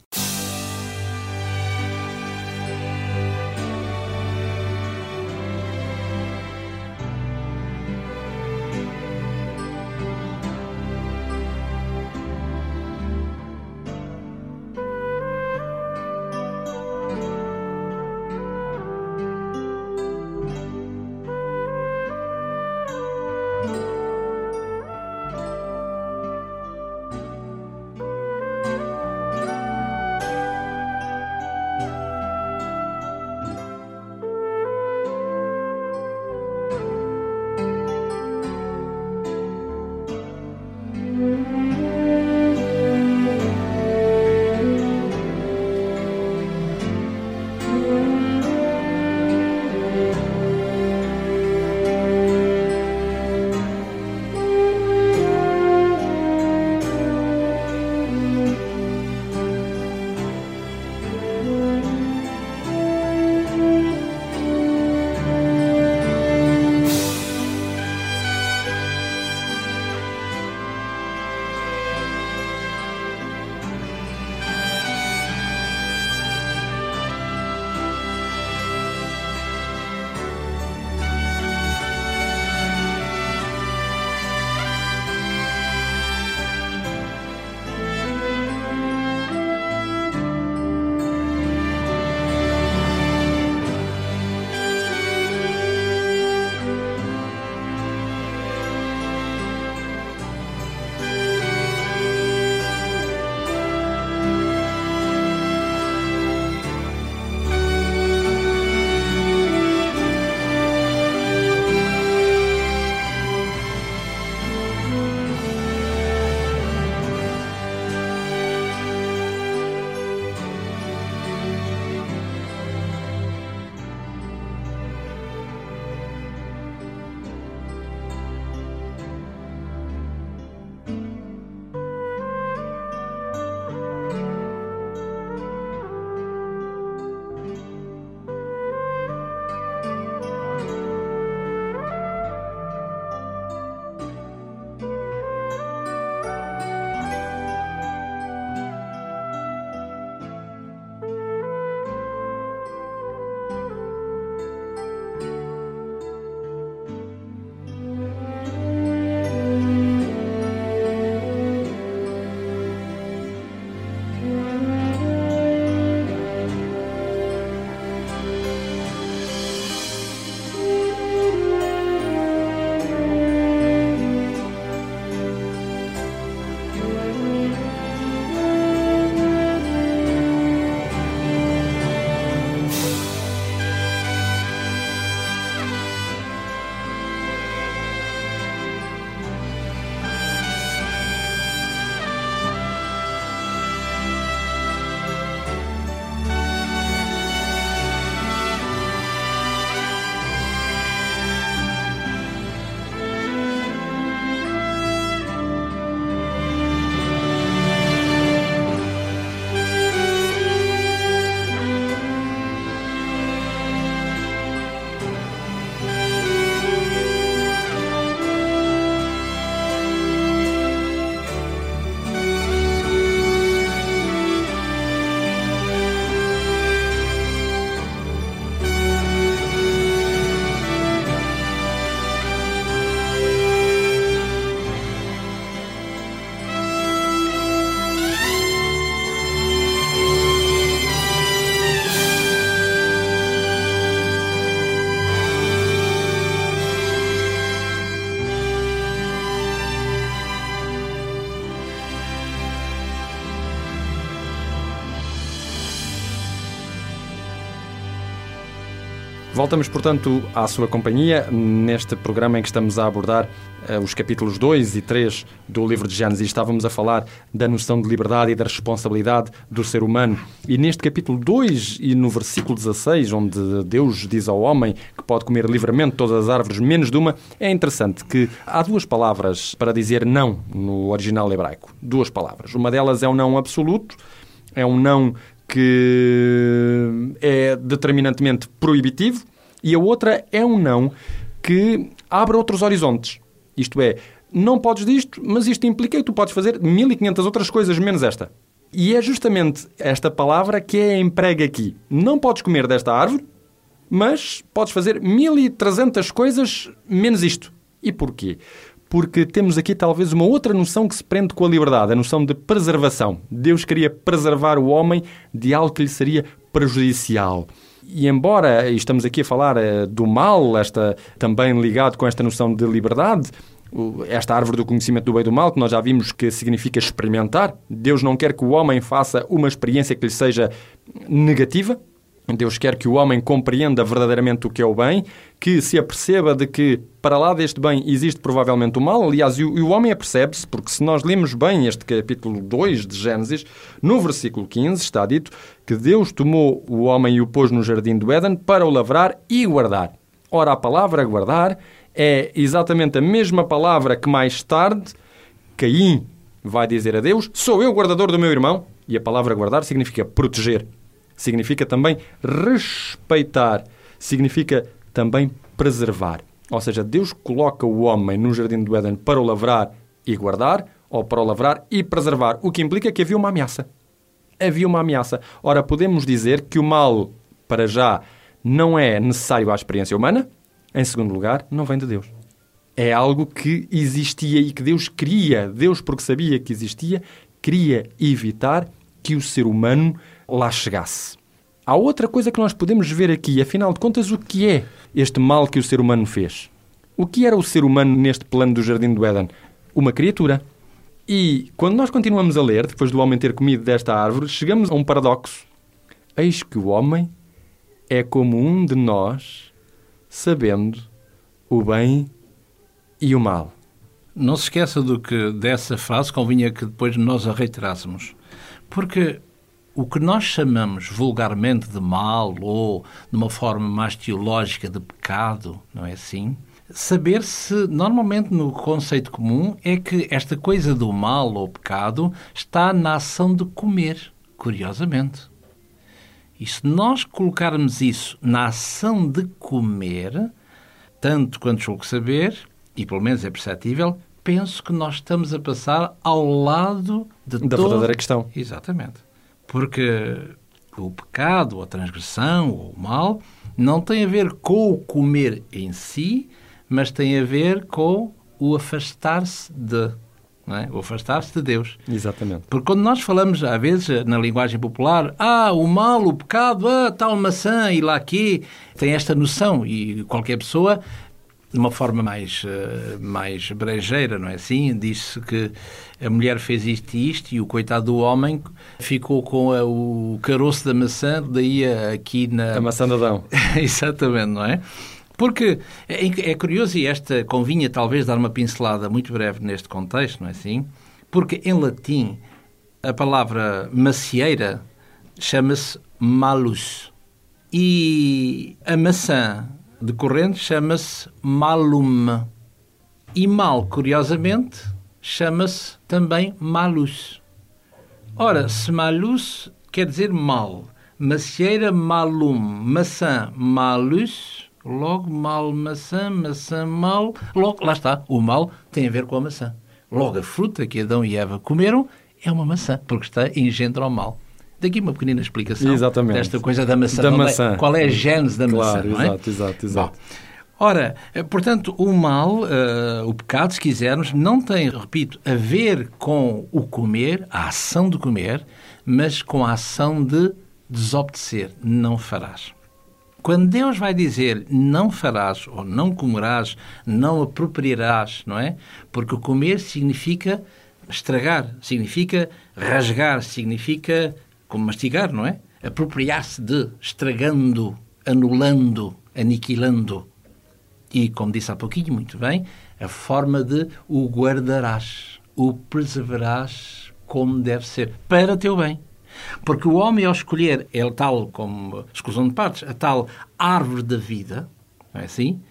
Voltamos, 259.44 259.68
portanto, 259.68 260.24
à 260.34 260.48
sua 260.48 260.70
companhia 260.70 261.28
neste 261.30 261.98
programa 261.98 262.40
em 262.40 262.42
que 262.42 262.48
estamos 262.48 262.80
a 262.80 262.88
abordar 262.88 263.28
uh, 263.68 263.84
os 263.84 263.94
capítulos 263.94 264.38
2 264.38 264.78
e 264.78 264.82
3 264.82 265.26
do 265.50 265.68
livro 265.68 265.86
de 265.86 265.94
Gênesis. 265.94 266.26
Estávamos 266.26 266.64
a 266.64 266.70
falar 266.70 267.04
da 267.34 267.46
noção 267.46 267.82
de 267.82 267.90
liberdade 267.90 268.32
e 268.32 268.36
da 268.36 268.46
responsabilidade 268.46 269.32
do 269.52 269.62
ser 269.62 269.84
humano. 269.84 270.18
E 270.48 270.58
neste 270.58 270.82
capítulo 270.82 271.20
2 271.20 271.80
e 271.82 271.94
no 271.94 272.10
versículo 272.10 272.56
16, 272.56 273.12
onde 273.12 273.38
Deus 273.66 274.08
diz 274.08 274.30
ao 274.30 274.40
homem 274.40 274.76
que 274.98 275.04
pode 275.04 275.26
comer 275.26 275.46
livremente 275.50 275.98
todas 275.98 276.24
as 276.24 276.30
árvores 276.30 276.62
menos 276.62 276.90
de 276.90 276.96
uma, 276.96 277.14
é 277.38 277.52
interessante 277.52 278.06
que 278.06 278.30
há 278.48 278.64
duas 278.64 278.86
palavras 278.86 279.56
para 279.56 279.74
dizer 279.74 280.06
não 280.06 280.40
no 280.56 280.88
original 280.88 281.30
hebraico. 281.34 281.76
Duas 281.82 282.10
palavras. 282.10 282.56
Uma 282.56 282.72
delas 282.72 283.04
é 283.04 283.10
um 283.10 283.14
não 283.14 283.38
absoluto, 283.38 283.98
é 284.56 284.66
um 284.66 284.80
não 284.80 285.14
que 285.50 287.14
é 287.22 287.58
determinantemente 287.58 288.48
proibitivo, 288.58 289.33
e 289.64 289.74
a 289.74 289.80
outra 289.80 290.26
é 290.32 290.46
um 290.46 290.60
não 290.60 290.92
que 291.42 291.90
abre 292.10 292.36
outros 292.36 292.62
horizontes. 292.62 293.20
Isto 293.56 293.82
é, 293.82 293.96
não 294.32 294.60
podes 294.60 294.86
disto, 294.86 295.22
mas 295.24 295.48
isto 295.48 295.66
implica 295.66 295.98
que 295.98 296.04
tu 296.04 296.14
podes 296.14 296.34
fazer 296.34 296.60
1500 296.60 297.26
outras 297.26 297.50
coisas 297.50 297.80
menos 297.80 298.04
esta. 298.04 298.32
E 298.72 298.96
é 298.96 299.02
justamente 299.02 299.68
esta 299.78 300.10
palavra 300.10 300.60
que 300.60 300.78
é 300.78 300.98
emprega 300.98 301.46
aqui. 301.46 301.76
Não 301.90 302.18
podes 302.18 302.42
comer 302.42 302.66
desta 302.68 302.92
árvore, 302.92 303.26
mas 303.90 304.44
podes 304.54 304.74
fazer 304.74 305.00
1300 305.00 306.12
coisas 306.12 306.70
menos 306.88 307.24
isto. 307.24 307.54
E 307.82 307.92
porquê? 307.92 308.38
porque 308.94 309.26
temos 309.26 309.58
aqui 309.58 309.74
talvez 309.74 310.14
uma 310.14 310.24
outra 310.24 310.54
noção 310.54 310.88
que 310.88 310.96
se 310.96 311.04
prende 311.04 311.34
com 311.34 311.44
a 311.44 311.50
liberdade, 311.50 311.92
a 311.92 311.96
noção 311.96 312.24
de 312.24 312.36
preservação. 312.36 313.20
Deus 313.30 313.66
queria 313.66 313.90
preservar 313.90 314.60
o 314.60 314.68
homem 314.68 315.02
de 315.34 315.52
algo 315.52 315.74
que 315.74 315.82
lhe 315.82 315.88
seria 315.88 316.24
prejudicial. 316.52 317.48
E 317.86 318.08
embora 318.08 318.70
estamos 318.70 319.06
aqui 319.06 319.22
a 319.22 319.26
falar 319.26 319.58
eh, 319.58 319.86
do 319.86 320.06
mal, 320.08 320.58
esta 320.58 320.96
também 321.18 321.60
ligado 321.60 321.98
com 321.98 322.08
esta 322.08 322.24
noção 322.24 322.54
de 322.54 322.66
liberdade, 322.66 323.30
esta 324.08 324.36
árvore 324.36 324.58
do 324.58 324.66
conhecimento 324.66 325.06
do 325.06 325.14
bem 325.14 325.22
e 325.22 325.24
do 325.24 325.32
mal, 325.32 325.52
que 325.52 325.60
nós 325.60 325.72
já 325.72 325.82
vimos 325.82 326.12
que 326.12 326.30
significa 326.30 326.80
experimentar. 326.80 327.56
Deus 327.70 328.04
não 328.04 328.16
quer 328.16 328.34
que 328.34 328.46
o 328.46 328.50
homem 328.50 328.80
faça 328.82 329.26
uma 329.30 329.48
experiência 329.48 329.96
que 329.96 330.06
lhe 330.06 330.12
seja 330.12 330.52
negativa, 331.08 331.80
Deus 332.28 332.58
quer 332.58 332.76
que 332.78 332.88
o 332.88 332.94
homem 332.94 333.20
compreenda 333.20 333.84
verdadeiramente 333.84 334.48
o 334.48 334.50
que 334.50 334.62
é 334.62 334.66
o 334.66 334.74
bem, 334.74 335.04
que 335.40 335.62
se 335.62 335.78
aperceba 335.78 336.34
de 336.34 336.48
que 336.48 336.80
para 337.02 337.18
lá 337.18 337.34
deste 337.34 337.60
bem 337.60 337.84
existe 337.86 338.20
provavelmente 338.20 338.80
o 338.80 338.82
mal. 338.82 339.04
Aliás, 339.04 339.38
e 339.38 339.44
o 339.44 339.70
homem 339.70 339.92
apercebe-se, 339.92 340.48
porque 340.48 340.72
se 340.72 340.84
nós 340.84 341.04
lemos 341.04 341.34
bem 341.34 341.68
este 341.68 341.84
capítulo 341.84 342.42
2 342.42 342.88
de 342.88 342.96
Gênesis, 342.98 343.46
no 343.82 344.00
versículo 344.00 344.48
15 344.48 344.82
está 344.82 345.06
dito 345.06 345.32
que 345.66 345.76
Deus 345.76 346.12
tomou 346.12 346.64
o 346.68 346.84
homem 346.84 347.18
e 347.18 347.22
o 347.22 347.28
pôs 347.28 347.52
no 347.52 347.62
jardim 347.62 347.98
do 347.98 348.12
Éden 348.12 348.36
para 348.36 348.66
o 348.66 348.70
lavrar 348.70 349.18
e 349.30 349.46
guardar. 349.46 349.94
Ora, 350.32 350.54
a 350.54 350.56
palavra 350.56 351.04
guardar 351.04 351.60
é 351.94 352.32
exatamente 352.36 352.98
a 352.98 353.02
mesma 353.02 353.44
palavra 353.44 353.96
que 353.96 354.10
mais 354.10 354.42
tarde 354.42 354.94
Caim 355.58 356.08
vai 356.44 356.66
dizer 356.66 356.96
a 356.96 357.02
Deus: 357.02 357.30
Sou 357.34 357.62
eu 357.62 357.72
guardador 357.74 358.12
do 358.12 358.18
meu 358.18 358.32
irmão. 358.32 358.66
E 358.86 358.98
a 358.98 359.02
palavra 359.02 359.34
guardar 359.34 359.64
significa 359.64 360.04
proteger 360.04 360.66
significa 361.24 361.66
também 361.66 361.98
respeitar, 362.22 363.64
significa 363.98 364.66
também 364.94 365.32
preservar. 365.56 366.20
Ou 366.52 366.60
seja, 366.60 366.84
Deus 366.84 367.14
coloca 367.14 367.66
o 367.66 367.84
homem 367.84 368.18
no 368.18 368.34
jardim 368.34 368.62
do 368.62 368.76
Éden 368.76 368.96
para 368.96 369.22
o 369.22 369.24
lavrar 369.24 369.72
e 370.06 370.16
guardar, 370.18 370.68
ou 370.90 371.04
para 371.04 371.22
o 371.22 371.24
lavrar 371.24 371.66
e 371.72 371.82
preservar, 371.82 372.40
o 372.42 372.52
que 372.52 372.62
implica 372.62 372.92
que 372.92 373.02
havia 373.02 373.16
uma 373.16 373.30
ameaça. 373.30 373.66
Havia 374.38 374.68
uma 374.68 374.82
ameaça. 374.82 375.22
Ora, 375.42 375.64
podemos 375.64 376.06
dizer 376.06 376.42
que 376.42 376.60
o 376.60 376.64
mal, 376.64 377.12
para 377.48 377.66
já, 377.68 378.02
não 378.44 378.78
é 378.78 379.00
necessário 379.00 379.50
à 379.50 379.56
experiência 379.56 379.96
humana. 379.96 380.28
Em 380.76 380.84
segundo 380.84 381.14
lugar, 381.14 381.48
não 381.50 381.64
vem 381.64 381.78
de 381.78 381.86
Deus. 381.86 382.12
É 382.76 382.92
algo 382.92 383.26
que 383.26 383.68
existia 383.72 384.42
e 384.42 384.52
que 384.52 384.62
Deus 384.62 384.90
queria, 384.90 385.48
Deus, 385.48 385.80
porque 385.80 386.04
sabia 386.04 386.38
que 386.38 386.52
existia, 386.52 387.02
queria 387.42 387.90
evitar 387.98 388.68
que 389.02 389.16
o 389.16 389.22
ser 389.22 389.46
humano 389.46 389.96
lá 390.28 390.50
chegasse. 390.52 391.18
Há 391.66 391.76
outra 391.76 392.08
coisa 392.08 392.32
que 392.32 392.40
nós 392.40 392.54
podemos 392.54 392.92
ver 392.92 393.10
aqui, 393.10 393.42
afinal 393.42 393.74
de 393.74 393.80
contas, 393.80 394.12
o 394.12 394.18
que 394.18 394.48
é 394.48 394.66
este 394.94 395.20
mal 395.20 395.48
que 395.48 395.60
o 395.60 395.64
ser 395.64 395.80
humano 395.80 396.06
fez? 396.06 396.50
O 396.98 397.08
que 397.08 397.26
era 397.26 397.36
o 397.36 397.42
ser 397.44 397.64
humano 397.64 397.96
neste 397.96 398.26
plano 398.26 398.54
do 398.54 398.62
Jardim 398.62 398.94
do 398.94 399.06
Éden? 399.06 399.30
Uma 399.74 399.92
criatura. 399.94 400.44
E 401.08 401.52
quando 401.56 401.76
nós 401.76 401.90
continuamos 401.90 402.38
a 402.38 402.42
ler, 402.42 402.68
depois 402.68 402.92
do 402.92 403.00
homem 403.00 403.18
ter 403.18 403.34
comido 403.34 403.64
desta 403.64 403.96
árvore, 403.96 404.28
chegamos 404.28 404.70
a 404.70 404.76
um 404.76 404.84
paradoxo. 404.84 405.46
Eis 406.16 406.44
que 406.44 406.58
o 406.58 406.68
homem 406.68 407.10
é 407.90 408.04
como 408.04 408.38
um 408.38 408.66
de 408.66 408.76
nós, 408.76 409.54
sabendo 410.10 410.80
o 411.50 411.64
bem 411.64 412.10
e 413.00 413.16
o 413.16 413.20
mal. 413.20 413.54
Não 414.16 414.36
se 414.36 414.44
esqueça 414.44 414.82
do 414.82 415.00
que 415.00 415.32
dessa 415.32 415.78
frase 415.78 416.14
convinha 416.14 416.52
que 416.52 416.66
depois 416.66 416.96
nós 416.98 417.28
a 417.28 417.32
reiterássemos. 417.32 418.16
Porque 418.70 419.20
o 419.76 419.86
que 419.86 420.00
nós 420.00 420.24
chamamos 420.24 420.90
vulgarmente 420.90 421.68
de 421.68 421.80
mal 421.80 422.36
ou, 422.42 422.84
de 423.12 423.18
uma 423.18 423.30
forma 423.30 423.68
mais 423.68 423.96
teológica, 423.96 424.70
de 424.70 424.80
pecado, 424.80 425.60
não 425.74 425.86
é 425.86 425.94
assim? 425.94 426.38
Saber 426.70 427.24
se, 427.24 427.68
normalmente 427.68 428.34
no 428.34 428.52
conceito 428.52 429.12
comum, 429.12 429.56
é 429.64 429.78
que 429.78 430.08
esta 430.12 430.38
coisa 430.38 430.74
do 430.76 430.92
mal 430.92 431.34
ou 431.34 431.48
pecado 431.48 432.14
está 432.34 432.72
na 432.72 432.96
ação 432.96 433.36
de 433.36 433.46
comer, 433.46 434.12
curiosamente. 434.38 435.30
E 436.40 436.46
se 436.46 436.66
nós 436.66 437.04
colocarmos 437.04 437.82
isso 437.82 438.18
na 438.22 438.48
ação 438.48 439.08
de 439.08 439.26
comer, 439.40 440.32
tanto 441.00 441.40
quanto 441.40 441.62
julgo 441.62 441.86
saber, 441.86 442.38
e 442.76 442.86
pelo 442.86 443.02
menos 443.02 443.24
é 443.26 443.30
perceptível, 443.30 443.98
penso 444.24 444.64
que 444.64 444.72
nós 444.72 444.96
estamos 444.96 445.34
a 445.34 445.40
passar 445.40 445.96
ao 446.04 446.26
lado 446.44 447.08
de 447.26 447.40
da 447.40 447.56
todo... 447.56 447.70
verdadeira 447.70 447.96
questão. 447.96 448.30
Exatamente. 448.36 449.13
Porque 449.54 450.18
o 450.76 450.90
pecado, 450.90 451.58
ou 451.58 451.62
a 451.62 451.68
transgressão, 451.68 452.50
ou 452.50 452.72
o 452.72 452.80
mal, 452.82 453.22
não 453.56 453.80
tem 453.80 454.04
a 454.04 454.08
ver 454.08 454.34
com 454.34 454.72
o 454.72 454.80
comer 454.80 455.44
em 455.54 455.72
si, 455.72 456.28
mas 456.68 456.90
tem 456.90 457.20
a 457.20 457.24
ver 457.24 457.64
com 457.66 458.16
o 458.40 458.56
afastar-se 458.56 459.54
de. 459.54 459.92
É? 460.48 460.72
O 460.72 460.80
afastar-se 460.80 461.32
de 461.36 461.44
Deus. 461.44 461.78
Exatamente. 461.88 462.48
Porque 462.50 462.66
quando 462.66 462.82
nós 462.82 463.00
falamos, 463.02 463.44
às 463.44 463.62
vezes, 463.62 464.04
na 464.06 464.18
linguagem 464.18 464.60
popular, 464.60 465.14
ah, 465.20 465.52
o 465.52 465.68
mal, 465.68 466.04
o 466.04 466.16
pecado, 466.16 466.68
ah, 466.68 466.92
tal 466.92 467.16
maçã 467.16 467.72
e 467.72 467.80
lá 467.80 467.96
aqui, 467.96 468.42
tem 468.76 468.94
esta 468.94 469.14
noção 469.14 469.64
e 469.68 470.04
qualquer 470.06 470.38
pessoa 470.38 470.80
de 471.54 471.60
uma 471.60 471.70
forma 471.70 472.02
mais, 472.02 472.44
uh, 472.44 473.00
mais 473.00 473.52
brejeira, 473.52 474.18
não 474.18 474.28
é 474.28 474.34
assim? 474.34 474.76
Disse 474.76 475.22
que 475.22 475.52
a 476.04 476.10
mulher 476.10 476.40
fez 476.40 476.66
isto 476.66 476.96
e 476.96 477.12
isto 477.12 477.32
e 477.32 477.40
o 477.40 477.46
coitado 477.46 477.86
do 477.86 477.98
homem 477.98 478.42
ficou 478.80 479.22
com 479.22 479.54
a, 479.54 479.64
o 479.64 480.20
caroço 480.24 480.66
da 480.66 480.74
maçã, 480.74 481.22
daí 481.22 481.64
aqui 481.94 482.26
na... 482.26 482.58
A 482.58 482.62
maçã 482.62 482.88
de 482.88 482.96
Adão. 482.96 483.24
Exatamente, 483.56 484.32
não 484.32 484.44
é? 484.44 484.60
Porque 485.16 485.60
é, 485.88 486.32
é, 486.32 486.36
curioso 486.36 486.76
e 486.76 486.88
esta 486.88 487.24
convinha 487.24 487.70
talvez 487.70 488.08
dar 488.08 488.18
uma 488.18 488.32
pincelada 488.32 488.90
muito 488.90 489.14
breve 489.14 489.40
neste 489.40 489.70
contexto, 489.70 490.22
não 490.22 490.30
é 490.30 490.32
assim? 490.32 490.66
Porque 491.12 491.40
em 491.46 491.54
latim 491.54 492.18
a 492.82 492.92
palavra 492.92 493.70
macieira 493.72 494.60
chama-se 495.20 495.80
malus 496.00 496.92
e 497.52 498.58
a 498.66 498.76
maçã 498.76 499.48
decorrente 499.84 500.40
chama-se 500.40 501.10
malum. 501.22 502.26
E 503.14 503.28
mal, 503.28 503.66
curiosamente, 503.66 504.64
chama-se 505.02 505.78
também 505.88 506.34
malus. 506.40 507.22
Ora, 508.16 508.48
se 508.48 508.72
malus 508.72 509.52
quer 509.72 509.86
dizer 509.86 510.12
mal, 510.12 510.64
macieira 510.98 511.72
malum, 511.72 512.40
maçã 512.40 513.32
malus, 513.36 514.50
logo 514.64 515.12
mal 515.12 515.52
maçã, 515.52 516.10
maçã 516.10 516.66
mal, 516.66 517.14
logo 517.36 517.66
lá 517.66 517.74
está, 517.74 518.04
o 518.08 518.22
mal 518.22 518.52
tem 518.72 518.88
a 518.88 518.92
ver 518.92 519.06
com 519.06 519.18
a 519.18 519.22
maçã. 519.22 519.56
Logo 519.92 520.18
a 520.18 520.24
fruta 520.24 520.66
que 520.66 520.80
Adão 520.80 521.04
e 521.04 521.18
Eva 521.18 521.40
comeram 521.40 521.88
é 522.24 522.32
uma 522.32 522.46
maçã, 522.46 522.80
porque 522.88 523.06
está 523.06 523.28
engendra 523.36 523.86
o 523.86 523.90
mal. 523.90 524.18
Daqui 524.64 524.80
uma 524.80 524.94
pequenina 524.94 525.20
explicação 525.20 525.74
Exatamente. 525.74 526.16
desta 526.16 526.40
coisa 526.40 526.66
da 526.66 526.78
maçã. 526.78 527.02
Da 527.02 527.10
é? 527.10 527.12
maçã. 527.12 527.56
Qual 527.58 527.76
é 527.76 527.84
a 527.84 527.90
gênese 527.90 528.38
da 528.38 528.48
claro, 528.48 528.92
maçã? 528.92 529.04
Exato, 529.04 529.30
é? 529.30 529.34
exato, 529.34 529.66
exato. 529.66 530.00
Bom, 530.00 530.66
ora, 530.66 530.96
eh, 531.14 531.22
portanto, 531.22 531.76
o 531.78 531.92
mal, 531.92 532.44
uh, 532.44 533.06
o 533.06 533.14
pecado, 533.14 533.52
se 533.52 533.60
quisermos, 533.60 534.14
não 534.14 534.42
tem, 534.42 534.70
repito, 534.70 535.20
a 535.26 535.36
ver 535.36 535.90
com 536.00 536.48
o 536.50 536.62
comer, 536.62 537.28
a 537.30 537.50
ação 537.50 537.90
de 537.90 537.98
comer, 537.98 538.46
mas 538.86 539.22
com 539.22 539.46
a 539.46 539.52
ação 539.52 540.02
de 540.02 540.32
desobedecer. 540.70 541.52
Não 541.62 541.98
farás. 541.98 542.54
Quando 543.22 543.48
Deus 543.48 543.78
vai 543.78 543.94
dizer 543.94 544.46
não 544.50 544.90
farás 544.90 545.46
ou 545.48 545.66
não 545.66 545.94
comerás, 545.94 546.56
não 546.86 547.22
apropriarás, 547.22 548.24
não 548.26 548.40
é? 548.40 548.56
Porque 548.94 549.18
comer 549.18 549.60
significa 549.60 550.42
estragar, 550.90 551.54
significa 551.62 552.30
rasgar, 552.56 553.22
significa 553.22 554.16
como 554.54 554.68
mastigar, 554.68 555.12
não 555.12 555.26
é? 555.26 555.40
Apropriar-se 555.64 556.40
de, 556.40 556.70
estragando, 556.80 557.76
anulando. 558.06 558.96
aniquilando. 559.16 560.08
E, 560.94 561.10
como 561.10 561.32
disse 561.32 561.52
há 561.52 561.56
pouquinho, 561.56 561.92
muito 561.92 562.20
bem, 562.20 562.46
a 562.80 562.88
forma 562.88 563.44
de 563.44 563.68
o 563.88 564.08
guardarás, 564.08 565.20
o 565.36 565.54
preservarás 565.56 566.94
como 567.08 567.40
deve 567.40 567.66
ser, 567.68 567.94
para 568.08 568.38
teu 568.38 568.56
bem. 568.56 568.80
Porque 569.44 569.68
o 569.68 569.74
homem, 569.74 570.06
ao 570.06 570.12
escolher, 570.12 570.68
é 570.72 570.88
tal, 570.92 571.30
como 571.30 571.86
exclusão 571.92 572.28
de 572.28 572.36
partes, 572.36 572.70
a 572.70 572.76
tal 572.76 573.08
árvore 573.36 573.82
da 573.82 573.98
vida, 573.98 574.48
não 574.94 575.02
é 575.02 575.06
assim? 575.06 575.42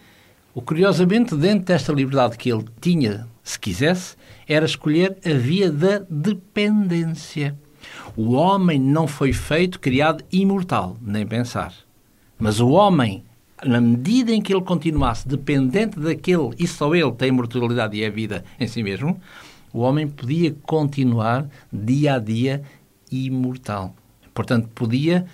O 0.54 0.62
curiosamente, 0.62 1.34
dentro 1.34 1.66
desta 1.66 1.92
liberdade 1.92 2.38
que 2.38 2.52
ele 2.52 2.66
tinha, 2.80 3.26
se 3.42 3.58
quisesse, 3.58 4.14
era 4.46 4.64
escolher 4.64 5.18
a 5.26 5.34
via 5.34 5.72
da 5.72 6.04
dependência. 6.08 7.58
O 8.16 8.32
homem 8.32 8.78
não 8.78 9.06
foi 9.06 9.32
feito, 9.32 9.80
criado 9.80 10.24
imortal, 10.32 10.96
nem 11.00 11.26
pensar. 11.26 11.72
Mas 12.38 12.60
o 12.60 12.70
homem, 12.70 13.24
na 13.64 13.80
medida 13.80 14.32
em 14.32 14.42
que 14.42 14.52
ele 14.52 14.62
continuasse 14.62 15.26
dependente 15.28 15.98
daquele, 15.98 16.50
e 16.58 16.66
só 16.66 16.94
ele 16.94 17.12
tem 17.12 17.28
imortalidade 17.28 17.96
e 17.96 18.02
é 18.02 18.10
vida 18.10 18.44
em 18.58 18.66
si 18.66 18.82
mesmo, 18.82 19.20
o 19.72 19.80
homem 19.80 20.06
podia 20.08 20.54
continuar 20.62 21.46
dia 21.72 22.14
a 22.14 22.18
dia 22.18 22.62
imortal. 23.10 23.94
Portanto, 24.34 24.68
podia 24.74 25.26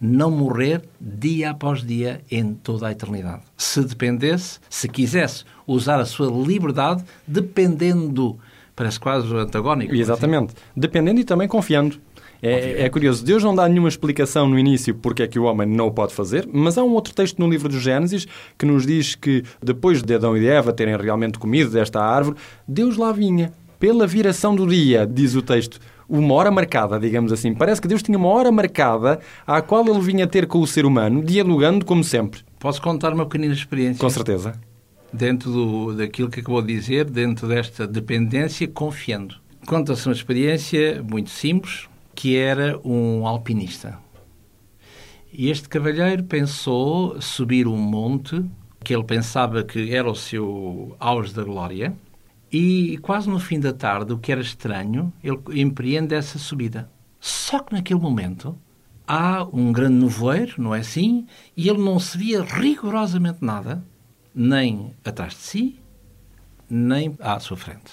não 0.00 0.30
morrer 0.30 0.82
dia 1.00 1.50
após 1.50 1.84
dia 1.84 2.22
em 2.30 2.54
toda 2.54 2.88
a 2.88 2.92
eternidade. 2.92 3.42
Se 3.56 3.84
dependesse, 3.84 4.58
se 4.68 4.88
quisesse 4.88 5.44
usar 5.66 6.00
a 6.00 6.06
sua 6.06 6.30
liberdade, 6.30 7.04
dependendo. 7.26 8.38
Parece 8.74 8.98
quase 8.98 9.32
antagónico. 9.34 9.94
Exatamente. 9.94 10.54
Dependendo 10.74 11.20
e 11.20 11.24
também 11.24 11.46
confiando. 11.46 12.00
É, 12.42 12.84
é, 12.84 12.88
curioso, 12.88 13.24
Deus 13.24 13.44
não 13.44 13.54
dá 13.54 13.68
nenhuma 13.68 13.88
explicação 13.88 14.48
no 14.48 14.58
início 14.58 14.94
porque 14.94 15.22
é 15.22 15.26
que 15.26 15.38
o 15.38 15.44
homem 15.44 15.68
não 15.68 15.88
o 15.88 15.92
pode 15.92 16.14
fazer, 16.14 16.48
mas 16.50 16.78
há 16.78 16.82
um 16.82 16.92
outro 16.92 17.14
texto 17.14 17.38
no 17.38 17.48
livro 17.48 17.68
do 17.68 17.78
Gênesis 17.78 18.26
que 18.56 18.64
nos 18.64 18.86
diz 18.86 19.14
que 19.14 19.44
depois 19.62 20.02
de 20.02 20.14
Adão 20.14 20.36
e 20.36 20.40
de 20.40 20.48
Eva 20.48 20.72
terem 20.72 20.96
realmente 20.96 21.38
comido 21.38 21.70
desta 21.70 22.00
árvore, 22.00 22.36
Deus 22.66 22.96
lá 22.96 23.12
vinha. 23.12 23.52
Pela 23.78 24.06
viração 24.06 24.54
do 24.54 24.66
dia, 24.66 25.06
diz 25.06 25.34
o 25.34 25.40
texto, 25.40 25.80
uma 26.06 26.34
hora 26.34 26.50
marcada, 26.50 26.98
digamos 26.98 27.32
assim. 27.32 27.54
Parece 27.54 27.80
que 27.80 27.88
Deus 27.88 28.02
tinha 28.02 28.18
uma 28.18 28.28
hora 28.28 28.50
marcada 28.50 29.20
à 29.46 29.62
qual 29.62 29.86
ele 29.86 30.00
vinha 30.00 30.26
ter 30.26 30.46
com 30.46 30.60
o 30.60 30.66
ser 30.66 30.84
humano, 30.84 31.22
dialogando 31.22 31.84
como 31.84 32.04
sempre. 32.04 32.40
Posso 32.58 32.82
contar 32.82 33.14
uma 33.14 33.24
pequenina 33.24 33.54
experiência? 33.54 34.00
Com 34.00 34.10
certeza. 34.10 34.52
Dentro 35.12 35.50
do, 35.50 35.96
daquilo 35.96 36.28
que 36.28 36.40
acabou 36.40 36.60
de 36.60 36.74
dizer, 36.74 37.04
dentro 37.06 37.48
desta 37.48 37.86
dependência, 37.86 38.68
confiando. 38.68 39.36
Conta-se 39.66 40.06
uma 40.06 40.14
experiência 40.14 41.02
muito 41.02 41.30
simples, 41.30 41.88
que 42.20 42.36
era 42.36 42.78
um 42.84 43.26
alpinista. 43.26 43.98
E 45.32 45.48
este 45.48 45.70
cavalheiro 45.70 46.22
pensou 46.24 47.18
subir 47.18 47.66
um 47.66 47.78
monte 47.78 48.44
que 48.84 48.94
ele 48.94 49.04
pensava 49.04 49.64
que 49.64 49.94
era 49.94 50.10
o 50.10 50.14
seu 50.14 50.94
auge 51.00 51.32
da 51.32 51.42
glória, 51.42 51.96
e 52.52 52.98
quase 52.98 53.30
no 53.30 53.40
fim 53.40 53.58
da 53.58 53.72
tarde, 53.72 54.12
o 54.12 54.18
que 54.18 54.30
era 54.30 54.42
estranho, 54.42 55.10
ele 55.24 55.62
empreende 55.62 56.14
essa 56.14 56.38
subida. 56.38 56.90
Só 57.18 57.60
que 57.60 57.72
naquele 57.72 58.00
momento 58.00 58.54
há 59.08 59.42
um 59.50 59.72
grande 59.72 60.04
nevoeiro, 60.04 60.56
não 60.58 60.74
é 60.74 60.80
assim? 60.80 61.26
E 61.56 61.70
ele 61.70 61.82
não 61.82 61.98
se 61.98 62.18
via 62.18 62.42
rigorosamente 62.42 63.38
nada, 63.40 63.82
nem 64.34 64.94
atrás 65.02 65.32
de 65.32 65.38
si, 65.38 65.80
nem 66.68 67.16
à 67.18 67.40
sua 67.40 67.56
frente. 67.56 67.92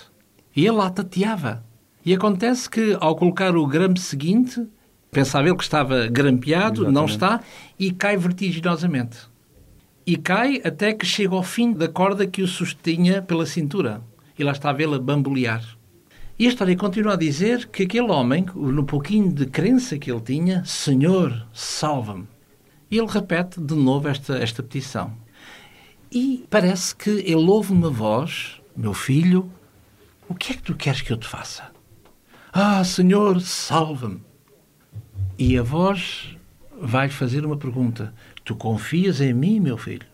E 0.53 0.65
ele 0.65 0.75
lá 0.75 0.89
tateava. 0.89 1.63
E 2.07 2.13
acontece 2.13 2.69
que, 2.69 2.95
ao 3.01 3.17
colocar 3.17 3.53
o 3.57 3.67
grampo 3.67 3.99
seguinte, 3.99 4.65
pensava 5.11 5.45
ele 5.49 5.57
que 5.57 5.63
estava 5.63 6.07
grampeado, 6.07 6.83
Exatamente. 6.83 6.93
não 6.93 7.05
está, 7.05 7.41
e 7.77 7.91
cai 7.91 8.15
vertiginosamente. 8.15 9.17
E 10.05 10.15
cai 10.15 10.61
até 10.63 10.93
que 10.93 11.05
chega 11.05 11.35
ao 11.35 11.43
fim 11.43 11.73
da 11.73 11.89
corda 11.89 12.25
que 12.25 12.41
o 12.41 12.47
sustinha 12.47 13.21
pela 13.21 13.45
cintura 13.45 14.01
e 14.39 14.43
lá 14.45 14.53
está 14.53 14.69
a 14.69 14.73
vê-la 14.73 14.97
bambolear. 14.97 15.61
E 16.39 16.45
a 16.45 16.49
história 16.49 16.77
continua 16.77 17.15
a 17.15 17.17
dizer 17.17 17.67
que 17.67 17.83
aquele 17.83 18.09
homem, 18.09 18.45
no 18.55 18.85
pouquinho 18.85 19.29
de 19.29 19.45
crença 19.45 19.97
que 19.97 20.09
ele 20.09 20.21
tinha, 20.21 20.63
Senhor, 20.63 21.45
salva-me. 21.53 22.25
E 22.89 22.97
ele 22.97 23.07
repete 23.07 23.59
de 23.59 23.75
novo 23.75 24.07
esta, 24.07 24.37
esta 24.37 24.63
petição. 24.63 25.11
E 26.09 26.45
parece 26.49 26.95
que 26.95 27.09
ele 27.09 27.35
ouve 27.35 27.73
uma 27.73 27.89
voz, 27.89 28.61
meu 28.77 28.93
filho, 28.93 29.51
o 30.29 30.33
que 30.33 30.53
é 30.53 30.55
que 30.55 30.63
tu 30.63 30.73
queres 30.73 31.01
que 31.01 31.11
eu 31.11 31.17
te 31.17 31.27
faça? 31.27 31.75
Ah, 32.59 32.83
Senhor, 32.83 33.39
salva-me. 33.39 34.19
E 35.37 35.55
a 35.59 35.61
voz 35.61 36.35
vai 36.81 37.07
fazer 37.07 37.45
uma 37.45 37.55
pergunta. 37.55 38.15
Tu 38.43 38.55
confias 38.55 39.21
em 39.21 39.31
mim, 39.31 39.59
meu 39.59 39.77
filho? 39.77 40.07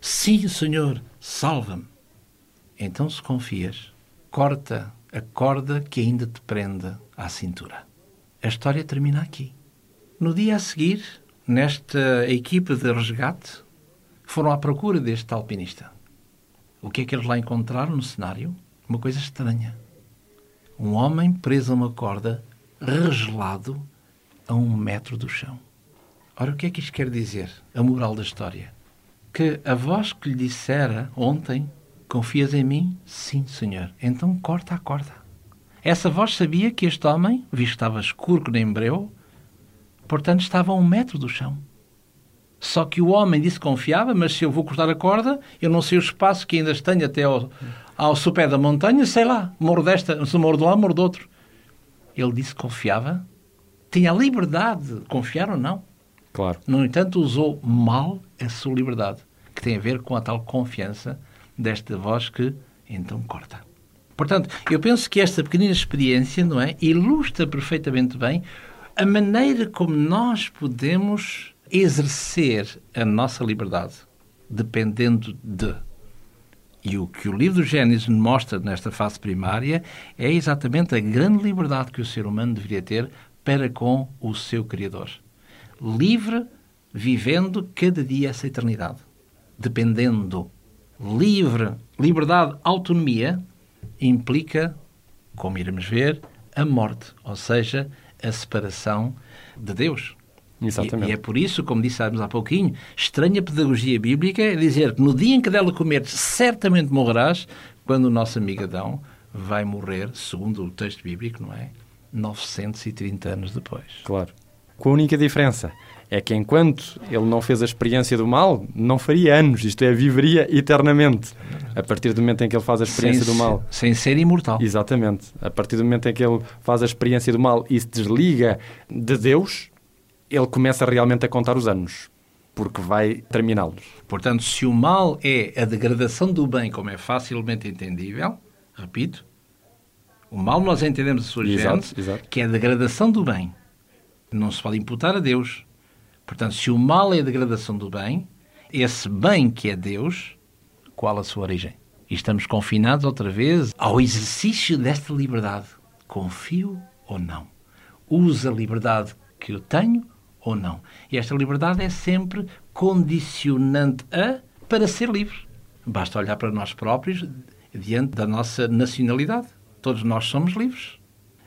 Sim, 0.00 0.46
Senhor, 0.46 1.02
salva-me. 1.18 1.86
Então, 2.78 3.10
se 3.10 3.20
confias, 3.20 3.92
corta 4.30 4.94
a 5.12 5.20
corda 5.20 5.80
que 5.80 6.00
ainda 6.00 6.24
te 6.24 6.40
prende 6.42 6.96
à 7.16 7.28
cintura. 7.28 7.84
A 8.40 8.46
história 8.46 8.84
termina 8.84 9.20
aqui. 9.20 9.52
No 10.20 10.32
dia 10.32 10.54
a 10.54 10.60
seguir, 10.60 11.02
nesta 11.48 12.28
equipa 12.28 12.76
de 12.76 12.92
resgate, 12.92 13.64
foram 14.22 14.52
à 14.52 14.56
procura 14.56 15.00
deste 15.00 15.34
alpinista. 15.34 15.90
O 16.80 16.90
que 16.90 17.00
é 17.00 17.04
que 17.04 17.16
eles 17.16 17.26
lá 17.26 17.36
encontraram 17.36 17.96
no 17.96 18.02
cenário? 18.02 18.54
Uma 18.88 19.00
coisa 19.00 19.18
estranha. 19.18 19.87
Um 20.78 20.92
homem 20.94 21.32
preso 21.32 21.72
a 21.72 21.74
uma 21.74 21.90
corda, 21.90 22.44
regelado 22.80 23.82
a 24.46 24.54
um 24.54 24.76
metro 24.76 25.16
do 25.16 25.28
chão. 25.28 25.58
Ora, 26.36 26.52
o 26.52 26.56
que 26.56 26.66
é 26.66 26.70
que 26.70 26.80
isto 26.80 26.92
quer 26.92 27.10
dizer? 27.10 27.50
A 27.74 27.82
moral 27.82 28.14
da 28.14 28.22
história. 28.22 28.72
Que 29.32 29.60
a 29.64 29.74
voz 29.74 30.12
que 30.12 30.28
lhe 30.28 30.34
dissera 30.34 31.10
ontem 31.16 31.68
Confias 32.08 32.54
em 32.54 32.64
mim? 32.64 32.96
Sim, 33.04 33.46
senhor. 33.46 33.90
Então 34.00 34.34
corta 34.38 34.74
a 34.74 34.78
corda. 34.78 35.12
Essa 35.84 36.08
voz 36.08 36.34
sabia 36.34 36.70
que 36.70 36.86
este 36.86 37.06
homem, 37.06 37.44
visto 37.52 37.72
que 37.72 37.76
estava 37.76 38.00
escuro 38.00 38.44
que 38.44 38.50
nem 38.50 38.72
breu, 38.72 39.12
portanto 40.08 40.40
estava 40.40 40.72
a 40.72 40.74
um 40.74 40.84
metro 40.84 41.18
do 41.18 41.28
chão. 41.28 41.58
Só 42.58 42.86
que 42.86 43.02
o 43.02 43.08
homem 43.08 43.40
disse 43.40 43.60
que 43.60 43.66
confiava, 43.66 44.14
mas 44.14 44.32
se 44.32 44.44
eu 44.44 44.50
vou 44.50 44.64
cortar 44.64 44.88
a 44.88 44.94
corda, 44.94 45.38
eu 45.60 45.68
não 45.68 45.82
sei 45.82 45.98
o 45.98 46.00
espaço 46.00 46.46
que 46.46 46.56
ainda 46.56 46.74
tenho 46.74 47.04
até 47.04 47.24
ao, 47.24 47.50
ao 47.98 48.14
sopé 48.14 48.46
da 48.46 48.56
montanha, 48.56 49.04
sei 49.04 49.24
lá, 49.24 49.52
morro 49.58 49.82
desta, 49.82 50.24
se 50.24 50.38
morro 50.38 50.56
de 50.56 50.62
lado, 50.62 50.78
morro 50.78 50.94
do 50.94 51.02
outro. 51.02 51.28
Ele 52.16 52.32
disse 52.32 52.54
que 52.54 52.62
confiava, 52.62 53.26
tinha 53.90 54.12
a 54.12 54.14
liberdade 54.14 55.00
de 55.00 55.06
confiar 55.06 55.50
ou 55.50 55.56
não. 55.56 55.82
Claro. 56.32 56.60
No 56.64 56.84
entanto, 56.84 57.20
usou 57.20 57.58
mal 57.60 58.22
a 58.40 58.48
sua 58.48 58.72
liberdade, 58.72 59.22
que 59.52 59.60
tem 59.60 59.76
a 59.76 59.80
ver 59.80 60.00
com 60.00 60.14
a 60.14 60.20
tal 60.20 60.40
confiança 60.44 61.18
desta 61.56 61.96
voz 61.96 62.28
que 62.28 62.54
então 62.88 63.20
corta. 63.22 63.60
Portanto, 64.16 64.48
eu 64.70 64.78
penso 64.78 65.10
que 65.10 65.20
esta 65.20 65.42
pequenina 65.42 65.72
experiência, 65.72 66.44
não 66.44 66.60
é, 66.60 66.76
ilustra 66.80 67.46
perfeitamente 67.46 68.16
bem 68.16 68.44
a 68.94 69.04
maneira 69.04 69.66
como 69.66 69.94
nós 69.94 70.48
podemos 70.48 71.52
exercer 71.70 72.80
a 72.94 73.04
nossa 73.04 73.42
liberdade, 73.42 73.94
dependendo 74.48 75.36
de. 75.42 75.74
E 76.90 76.96
o 76.96 77.06
que 77.06 77.28
o 77.28 77.36
livro 77.36 77.60
do 77.60 77.64
Gênesis 77.64 78.08
mostra 78.08 78.58
nesta 78.58 78.90
fase 78.90 79.20
primária 79.20 79.82
é 80.16 80.32
exatamente 80.32 80.94
a 80.94 81.00
grande 81.00 81.44
liberdade 81.44 81.92
que 81.92 82.00
o 82.00 82.04
ser 82.04 82.24
humano 82.24 82.54
deveria 82.54 82.80
ter 82.80 83.10
para 83.44 83.68
com 83.68 84.08
o 84.18 84.34
seu 84.34 84.64
Criador. 84.64 85.10
Livre, 85.78 86.46
vivendo 86.90 87.68
cada 87.74 88.02
dia 88.02 88.30
essa 88.30 88.46
eternidade. 88.46 89.00
Dependendo 89.58 90.50
livre, 90.98 91.74
liberdade, 92.00 92.56
autonomia, 92.64 93.38
implica, 94.00 94.74
como 95.36 95.58
iremos 95.58 95.84
ver, 95.84 96.22
a 96.56 96.64
morte, 96.64 97.12
ou 97.22 97.36
seja, 97.36 97.90
a 98.22 98.32
separação 98.32 99.14
de 99.54 99.74
Deus. 99.74 100.16
Exatamente. 100.60 101.08
E, 101.08 101.10
e, 101.10 101.14
é 101.14 101.16
por 101.16 101.36
isso, 101.36 101.62
como 101.62 101.80
dissemos 101.80 102.20
há 102.20 102.28
pouquinho, 102.28 102.74
estranha 102.96 103.42
pedagogia 103.42 103.98
bíblica 103.98 104.42
é 104.42 104.56
dizer 104.56 104.94
que 104.94 105.02
no 105.02 105.14
dia 105.14 105.34
em 105.34 105.40
que 105.40 105.50
dela 105.50 105.72
comeres, 105.72 106.10
certamente 106.10 106.92
morrerás, 106.92 107.46
quando 107.84 108.06
o 108.06 108.10
nosso 108.10 108.38
amigo 108.38 108.64
Adão 108.64 109.00
vai 109.32 109.64
morrer, 109.64 110.10
segundo 110.14 110.64
o 110.64 110.70
texto 110.70 111.02
bíblico, 111.02 111.42
não 111.42 111.52
é? 111.52 111.70
930 112.12 113.28
anos 113.28 113.54
depois. 113.54 113.84
Claro. 114.04 114.32
Com 114.76 114.90
a 114.90 114.92
única 114.92 115.18
diferença 115.18 115.72
é 116.10 116.20
que 116.20 116.34
enquanto 116.34 117.00
ele 117.10 117.24
não 117.24 117.42
fez 117.42 117.60
a 117.62 117.64
experiência 117.64 118.16
do 118.16 118.26
mal, 118.26 118.64
não 118.74 118.98
faria 118.98 119.34
anos, 119.34 119.64
isto 119.64 119.84
é, 119.84 119.92
viveria 119.92 120.46
eternamente. 120.56 121.32
A 121.74 121.82
partir 121.82 122.12
do 122.12 122.20
momento 122.20 122.44
em 122.44 122.48
que 122.48 122.56
ele 122.56 122.62
faz 122.62 122.80
a 122.80 122.84
experiência 122.84 123.24
sem 123.24 123.34
do 123.34 123.38
mal. 123.38 123.64
Sem 123.70 123.92
ser 123.92 124.16
imortal. 124.16 124.58
Exatamente. 124.60 125.26
A 125.40 125.50
partir 125.50 125.76
do 125.76 125.84
momento 125.84 126.08
em 126.08 126.14
que 126.14 126.24
ele 126.24 126.40
faz 126.60 126.82
a 126.82 126.86
experiência 126.86 127.32
do 127.32 127.38
mal 127.38 127.66
e 127.68 127.78
se 127.78 127.86
desliga 127.86 128.58
de 128.88 129.18
Deus, 129.18 129.70
ele 130.30 130.46
começa 130.46 130.84
realmente 130.84 131.24
a 131.24 131.28
contar 131.28 131.56
os 131.56 131.66
anos, 131.66 132.10
porque 132.54 132.80
vai 132.80 133.16
terminá-los. 133.30 133.82
Portanto, 134.06 134.42
se 134.42 134.66
o 134.66 134.72
mal 134.72 135.18
é 135.22 135.60
a 135.60 135.64
degradação 135.64 136.32
do 136.32 136.46
bem, 136.46 136.70
como 136.70 136.90
é 136.90 136.98
facilmente 136.98 137.68
entendível, 137.68 138.38
repito, 138.74 139.24
o 140.30 140.36
mal 140.36 140.60
nós 140.60 140.82
entendemos 140.82 141.26
a 141.26 141.28
sua 141.28 141.46
gente, 141.46 141.94
que 142.28 142.40
é 142.40 142.44
a 142.44 142.48
degradação 142.48 143.10
do 143.10 143.24
bem. 143.24 143.54
Não 144.30 144.50
se 144.50 144.62
pode 144.62 144.76
imputar 144.76 145.16
a 145.16 145.20
Deus. 145.20 145.64
Portanto, 146.26 146.54
se 146.54 146.70
o 146.70 146.76
mal 146.76 147.14
é 147.14 147.20
a 147.20 147.22
degradação 147.22 147.78
do 147.78 147.88
bem, 147.88 148.28
esse 148.70 149.08
bem 149.08 149.50
que 149.50 149.70
é 149.70 149.76
Deus, 149.76 150.36
qual 150.94 151.18
a 151.18 151.24
sua 151.24 151.44
origem? 151.44 151.74
E 152.10 152.14
estamos 152.14 152.44
confinados 152.44 153.06
outra 153.06 153.30
vez 153.30 153.72
ao 153.78 153.98
exercício 153.98 154.76
desta 154.76 155.12
liberdade. 155.14 155.68
Confio 156.06 156.78
ou 157.06 157.18
não? 157.18 157.46
Uso 158.06 158.50
a 158.50 158.52
liberdade 158.52 159.14
que 159.40 159.52
eu 159.52 159.60
tenho 159.60 160.06
ou 160.40 160.54
não? 160.54 160.80
E 161.10 161.18
esta 161.18 161.34
liberdade 161.34 161.82
é 161.82 161.88
sempre 161.88 162.46
condicionante 162.72 164.04
a 164.12 164.40
para 164.68 164.86
ser 164.86 165.08
livre. 165.08 165.36
Basta 165.86 166.18
olhar 166.18 166.36
para 166.36 166.50
nós 166.50 166.74
próprios 166.74 167.26
diante 167.74 168.10
da 168.10 168.26
nossa 168.26 168.68
nacionalidade. 168.68 169.48
Todos 169.80 170.02
nós 170.02 170.26
somos 170.26 170.52
livres. 170.54 170.98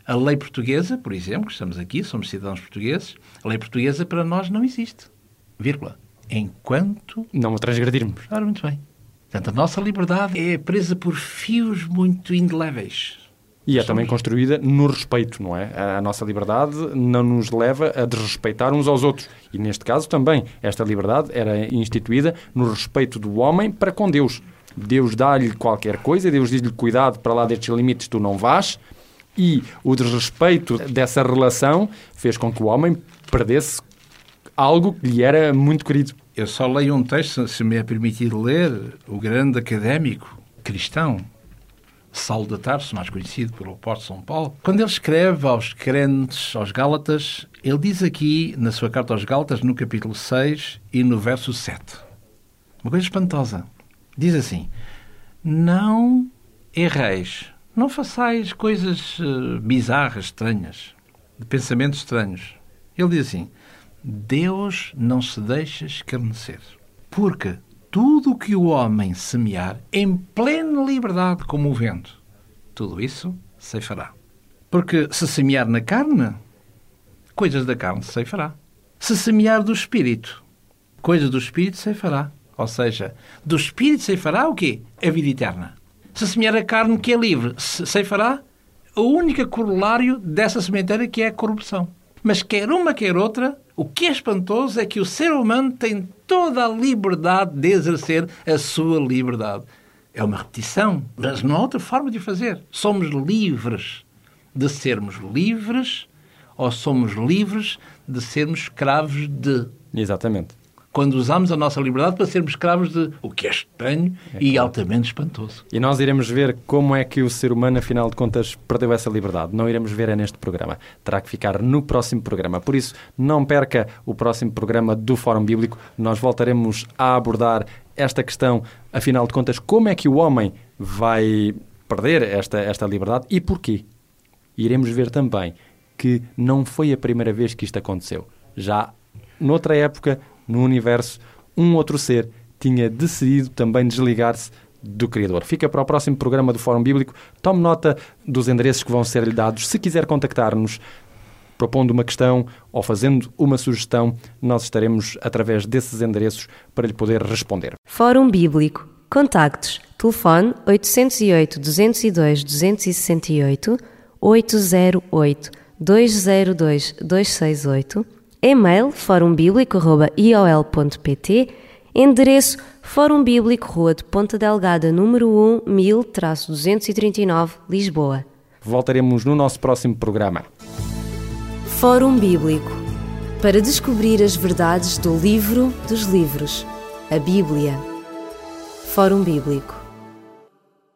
A 0.06 0.16
lei 0.16 0.36
portuguesa, 0.36 0.98
por 0.98 1.14
exemplo, 1.14 1.52
estamos 1.52 1.78
aqui, 1.78 2.04
somos 2.04 2.30
cidadãos 2.30 2.60
portugueses, 2.60 3.16
a 3.44 3.48
lei 3.48 3.58
portuguesa 3.58 4.06
para 4.06 4.24
nós 4.24 4.50
não 4.50 4.64
existe. 4.64 5.12
Vírgula. 5.60 6.00
Enquanto. 6.30 7.28
Não 7.32 7.54
a 7.54 7.58
transgredirmos. 7.58 8.22
Ora, 8.32 8.44
muito 8.44 8.66
bem. 8.66 8.80
Portanto, 9.30 9.50
a 9.50 9.54
nossa 9.54 9.80
liberdade 9.80 10.40
é 10.40 10.58
presa 10.58 10.96
por 10.96 11.16
fios 11.16 11.86
muito 11.86 12.34
indeléveis. 12.34 13.20
E 13.66 13.78
é 13.78 13.84
também 13.84 14.08
construída 14.08 14.58
no 14.58 14.88
respeito, 14.88 15.42
não 15.42 15.56
é? 15.56 15.72
A 15.98 16.02
nossa 16.02 16.26
liberdade 16.26 16.76
não 16.96 17.22
nos 17.22 17.52
leva 17.52 17.92
a 17.96 18.06
desrespeitar 18.06 18.74
uns 18.74 18.88
aos 18.88 19.04
outros. 19.04 19.30
E 19.54 19.58
neste 19.58 19.86
caso 19.86 20.10
também, 20.10 20.46
esta 20.64 20.84
liberdade 20.84 21.30
era 21.32 21.74
instituída 21.74 22.34
no 22.56 22.70
respeito 22.70 23.20
do 23.20 23.40
homem 23.40 23.72
para 23.72 23.92
com 23.92 24.10
Deus. 24.10 24.42
Deus 24.76 25.16
dá-lhe 25.16 25.52
qualquer 25.52 25.98
coisa, 25.98 26.32
Deus 26.32 26.50
diz-lhe 26.50 26.72
cuidado 26.72 27.20
para 27.20 27.34
lá 27.34 27.46
destes 27.46 27.74
limites 27.74 28.08
tu 28.08 28.20
não 28.20 28.38
vás. 28.38 28.80
E 29.38 29.64
o 29.84 29.96
desrespeito 29.96 30.78
dessa 30.90 31.22
relação 31.22 31.88
fez 32.14 32.38
com 32.38 32.52
que 32.52 32.64
o 32.64 32.66
homem 32.66 32.98
perdesse 33.30 33.82
algo 34.58 34.94
que 34.94 35.08
lhe 35.08 35.24
era 35.24 35.54
muito 35.54 35.86
querido. 35.86 36.14
Eu 36.36 36.48
só 36.48 36.68
leio 36.68 36.96
um 36.96 37.04
texto, 37.04 37.48
se 37.48 37.64
me 37.64 37.76
é 37.76 37.84
permitido 37.84 38.42
ler, 38.42 38.96
o 39.08 39.20
grande 39.20 39.60
académico 39.60 40.38
cristão, 40.64 41.18
Saulo 42.12 42.48
de 42.48 42.58
Tarso, 42.58 42.96
mais 42.96 43.10
conhecido 43.10 43.54
pelo 43.54 43.74
apóstolo 43.74 44.18
São 44.18 44.26
Paulo, 44.26 44.56
quando 44.62 44.80
ele 44.80 44.90
escreve 44.90 45.48
aos 45.48 45.74
crentes, 45.74 46.56
aos 46.56 46.72
Gálatas, 46.72 47.48
ele 47.64 47.78
diz 47.78 48.04
aqui, 48.04 48.54
na 48.58 48.72
sua 48.72 48.90
carta 48.90 49.14
aos 49.14 49.24
Gálatas, 49.24 49.62
no 49.62 49.74
capítulo 49.74 50.14
6 50.14 50.82
e 50.92 51.04
no 51.04 51.18
verso 51.18 51.54
7, 51.54 51.98
uma 52.84 52.92
coisa 52.92 53.06
espantosa. 53.06 53.66
Diz 54.18 54.36
assim: 54.36 54.70
Não 55.44 56.30
erreis, 56.76 57.46
não 57.76 57.88
façais 57.88 58.52
coisas 58.52 59.20
uh, 59.20 59.60
bizarras, 59.62 60.26
estranhas, 60.26 60.94
de 61.40 61.46
pensamentos 61.46 62.00
estranhos. 62.00 62.56
Ele 62.98 63.10
diz 63.10 63.28
assim: 63.28 63.50
Deus 64.04 64.92
não 64.98 65.22
se 65.22 65.40
deixa 65.40 65.86
escarnecer, 65.86 66.60
porque 67.10 67.58
tudo 67.92 68.32
o 68.32 68.38
que 68.38 68.56
o 68.56 68.64
homem 68.64 69.14
semear 69.14 69.78
em 69.92 70.16
plena 70.16 70.82
liberdade 70.82 71.44
como 71.44 71.70
o 71.70 71.74
vento, 71.74 72.18
tudo 72.74 73.02
isso 73.02 73.36
ceifará. 73.60 74.14
Porque 74.70 75.10
se 75.12 75.28
semear 75.28 75.68
na 75.68 75.82
carne, 75.82 76.34
coisas 77.36 77.66
da 77.66 77.76
carne 77.76 78.02
ceifará. 78.02 78.56
Se 78.98 79.18
semear 79.18 79.62
do 79.62 79.74
espírito, 79.74 80.42
coisas 81.02 81.30
do 81.30 81.38
espírito 81.38 81.76
ceifará. 81.76 82.32
Ou 82.58 82.68
seja, 82.68 83.14
do 83.44 83.58
espírito 83.58 84.04
ceifará 84.04 84.48
o 84.48 84.56
quê? 84.56 84.82
A 85.06 85.10
vida 85.10 85.28
eterna. 85.28 85.76
Se 86.14 86.26
semear 86.26 86.56
a 86.56 86.64
carne 86.64 86.98
que 86.98 87.14
é 87.14 87.18
livre, 87.18 87.54
ceifará 87.58 88.42
o 88.96 89.02
único 89.02 89.46
corolário 89.48 90.18
dessa 90.18 90.62
sementeira 90.62 91.08
que 91.08 91.22
é 91.22 91.28
a 91.28 91.34
corrupção. 91.34 91.90
Mas 92.24 92.44
quer 92.44 92.70
uma, 92.70 92.94
quer 92.94 93.18
outra, 93.18 93.60
o 93.76 93.84
que 93.84 94.06
é 94.06 94.12
espantoso 94.12 94.80
é 94.80 94.86
que 94.86 95.00
o 95.00 95.06
ser 95.06 95.32
humano 95.32 95.72
tem 95.72 96.08
toda 96.28 96.66
a 96.66 96.70
liberdade 96.70 97.60
de 97.60 97.70
exercer 97.70 98.30
a 98.46 98.58
sua 98.58 99.00
liberdade. 99.00 99.64
É 100.14 100.24
uma 100.24 100.38
repetição, 100.38 101.04
mas 101.18 101.42
não 101.42 101.56
há 101.56 101.62
outra 101.62 101.80
forma 101.80 102.12
de 102.12 102.20
fazer. 102.20 102.62
Somos 102.70 103.10
livres 103.10 104.06
de 104.54 104.70
sermos 104.70 105.16
livres 105.16 106.08
ou 106.56 106.72
somos 106.72 107.14
livres 107.14 107.80
de 108.08 108.22
sermos 108.22 108.62
escravos 108.62 109.28
de. 109.28 109.68
Exatamente 109.94 110.61
quando 110.92 111.14
usamos 111.14 111.52
a 111.52 111.58
nossa 111.58 111.80
liberdade 111.80 112.18
para 112.18 112.26
sermos 112.26 112.52
escravos 112.52 112.92
de 112.92 113.12
o 113.22 113.30
que 113.30 113.48
é 113.48 113.50
estranho 113.50 114.16
é 114.34 114.38
e 114.40 114.52
claro. 114.52 114.68
altamente 114.68 115.08
espantoso. 115.08 115.66
E 115.72 115.80
nós 115.80 116.00
iremos 116.00 116.30
ver 116.30 116.58
como 116.68 116.96
é 116.96 117.04
que 117.04 117.22
o 117.22 117.30
ser 117.30 117.52
humano, 117.52 117.78
afinal 117.78 118.10
de 118.10 118.16
contas, 118.16 118.56
perdeu 118.68 118.92
essa 118.92 119.10
liberdade. 119.10 119.56
Não 119.56 119.70
iremos 119.70 119.92
ver 119.92 120.10
é 120.10 120.16
neste 120.16 120.38
programa. 120.38 120.78
Terá 121.04 121.22
que 121.22 121.30
ficar 121.30 121.62
no 121.62 121.82
próximo 121.82 122.22
programa. 122.22 122.60
Por 122.60 122.76
isso, 122.76 122.94
não 123.18 123.46
perca 123.46 123.88
o 124.06 124.14
próximo 124.14 124.52
programa 124.52 124.96
do 124.96 125.16
Fórum 125.16 125.46
Bíblico. 125.46 125.78
Nós 125.98 126.20
voltaremos 126.20 126.86
a 126.98 127.16
abordar 127.16 127.66
esta 127.96 128.24
questão, 128.24 128.64
afinal 128.92 129.26
de 129.28 129.34
contas, 129.34 129.60
como 129.60 129.88
é 129.88 129.96
que 129.96 130.10
o 130.10 130.16
homem 130.16 130.54
vai 130.78 131.54
perder 131.88 132.24
esta, 132.24 132.60
esta 132.60 132.86
liberdade 132.86 133.26
e 133.30 133.40
porquê. 133.40 133.86
Iremos 134.58 134.90
ver 134.90 135.10
também 135.10 135.54
que 135.98 136.22
não 136.36 136.66
foi 136.66 136.92
a 136.92 136.98
primeira 136.98 137.32
vez 137.32 137.54
que 137.54 137.64
isto 137.64 137.78
aconteceu. 137.78 138.28
Já 138.56 138.94
noutra 139.40 139.76
época 139.76 140.20
no 140.52 140.64
universo, 140.64 141.20
um 141.56 141.76
outro 141.76 141.98
ser 141.98 142.30
tinha 142.60 142.90
decidido 142.90 143.50
também 143.50 143.88
desligar-se 143.88 144.52
do 144.84 145.08
Criador. 145.08 145.44
Fica 145.44 145.70
para 145.70 145.82
o 145.82 145.86
próximo 145.86 146.16
programa 146.16 146.52
do 146.52 146.60
Fórum 146.60 146.82
Bíblico. 146.82 147.14
Tome 147.42 147.60
nota 147.60 147.98
dos 148.28 148.48
endereços 148.48 148.84
que 148.84 148.92
vão 148.92 149.04
ser-lhe 149.04 149.32
dados. 149.32 149.68
Se 149.68 149.78
quiser 149.78 150.06
contactar-nos, 150.06 150.80
propondo 151.58 151.92
uma 151.92 152.04
questão 152.04 152.46
ou 152.72 152.82
fazendo 152.82 153.32
uma 153.38 153.58
sugestão, 153.58 154.16
nós 154.42 154.64
estaremos 154.64 155.18
através 155.22 155.66
desses 155.66 156.02
endereços 156.02 156.48
para 156.74 156.88
lhe 156.88 156.94
poder 156.94 157.22
responder. 157.22 157.76
Fórum 157.86 158.30
Bíblico. 158.30 158.88
Contactos. 159.10 159.82
Telefone 159.98 160.54
808 160.66 161.60
202 161.60 162.44
268 162.44 163.78
808 164.20 165.52
202 165.80 166.96
268 167.02 168.21
e-mail 168.42 168.92
forumbíblico.iol.pt, 168.92 171.50
endereço 171.94 172.58
Fórum 172.82 173.24
Bíblico, 173.24 173.72
Rua 173.72 173.94
de 173.94 174.04
Ponta 174.04 174.38
Delgada, 174.38 174.92
número 174.92 175.30
1, 175.30 175.62
1000-239, 175.68 177.52
Lisboa. 177.70 178.26
Voltaremos 178.62 179.24
no 179.26 179.36
nosso 179.36 179.60
próximo 179.60 179.96
programa. 179.96 180.44
Fórum 181.66 182.18
Bíblico 182.18 182.72
para 183.42 183.62
descobrir 183.62 184.22
as 184.22 184.36
verdades 184.36 184.98
do 184.98 185.18
livro 185.18 185.74
dos 185.88 186.04
livros, 186.04 186.66
a 187.10 187.18
Bíblia. 187.18 187.78
Fórum 188.94 189.24
Bíblico 189.24 189.81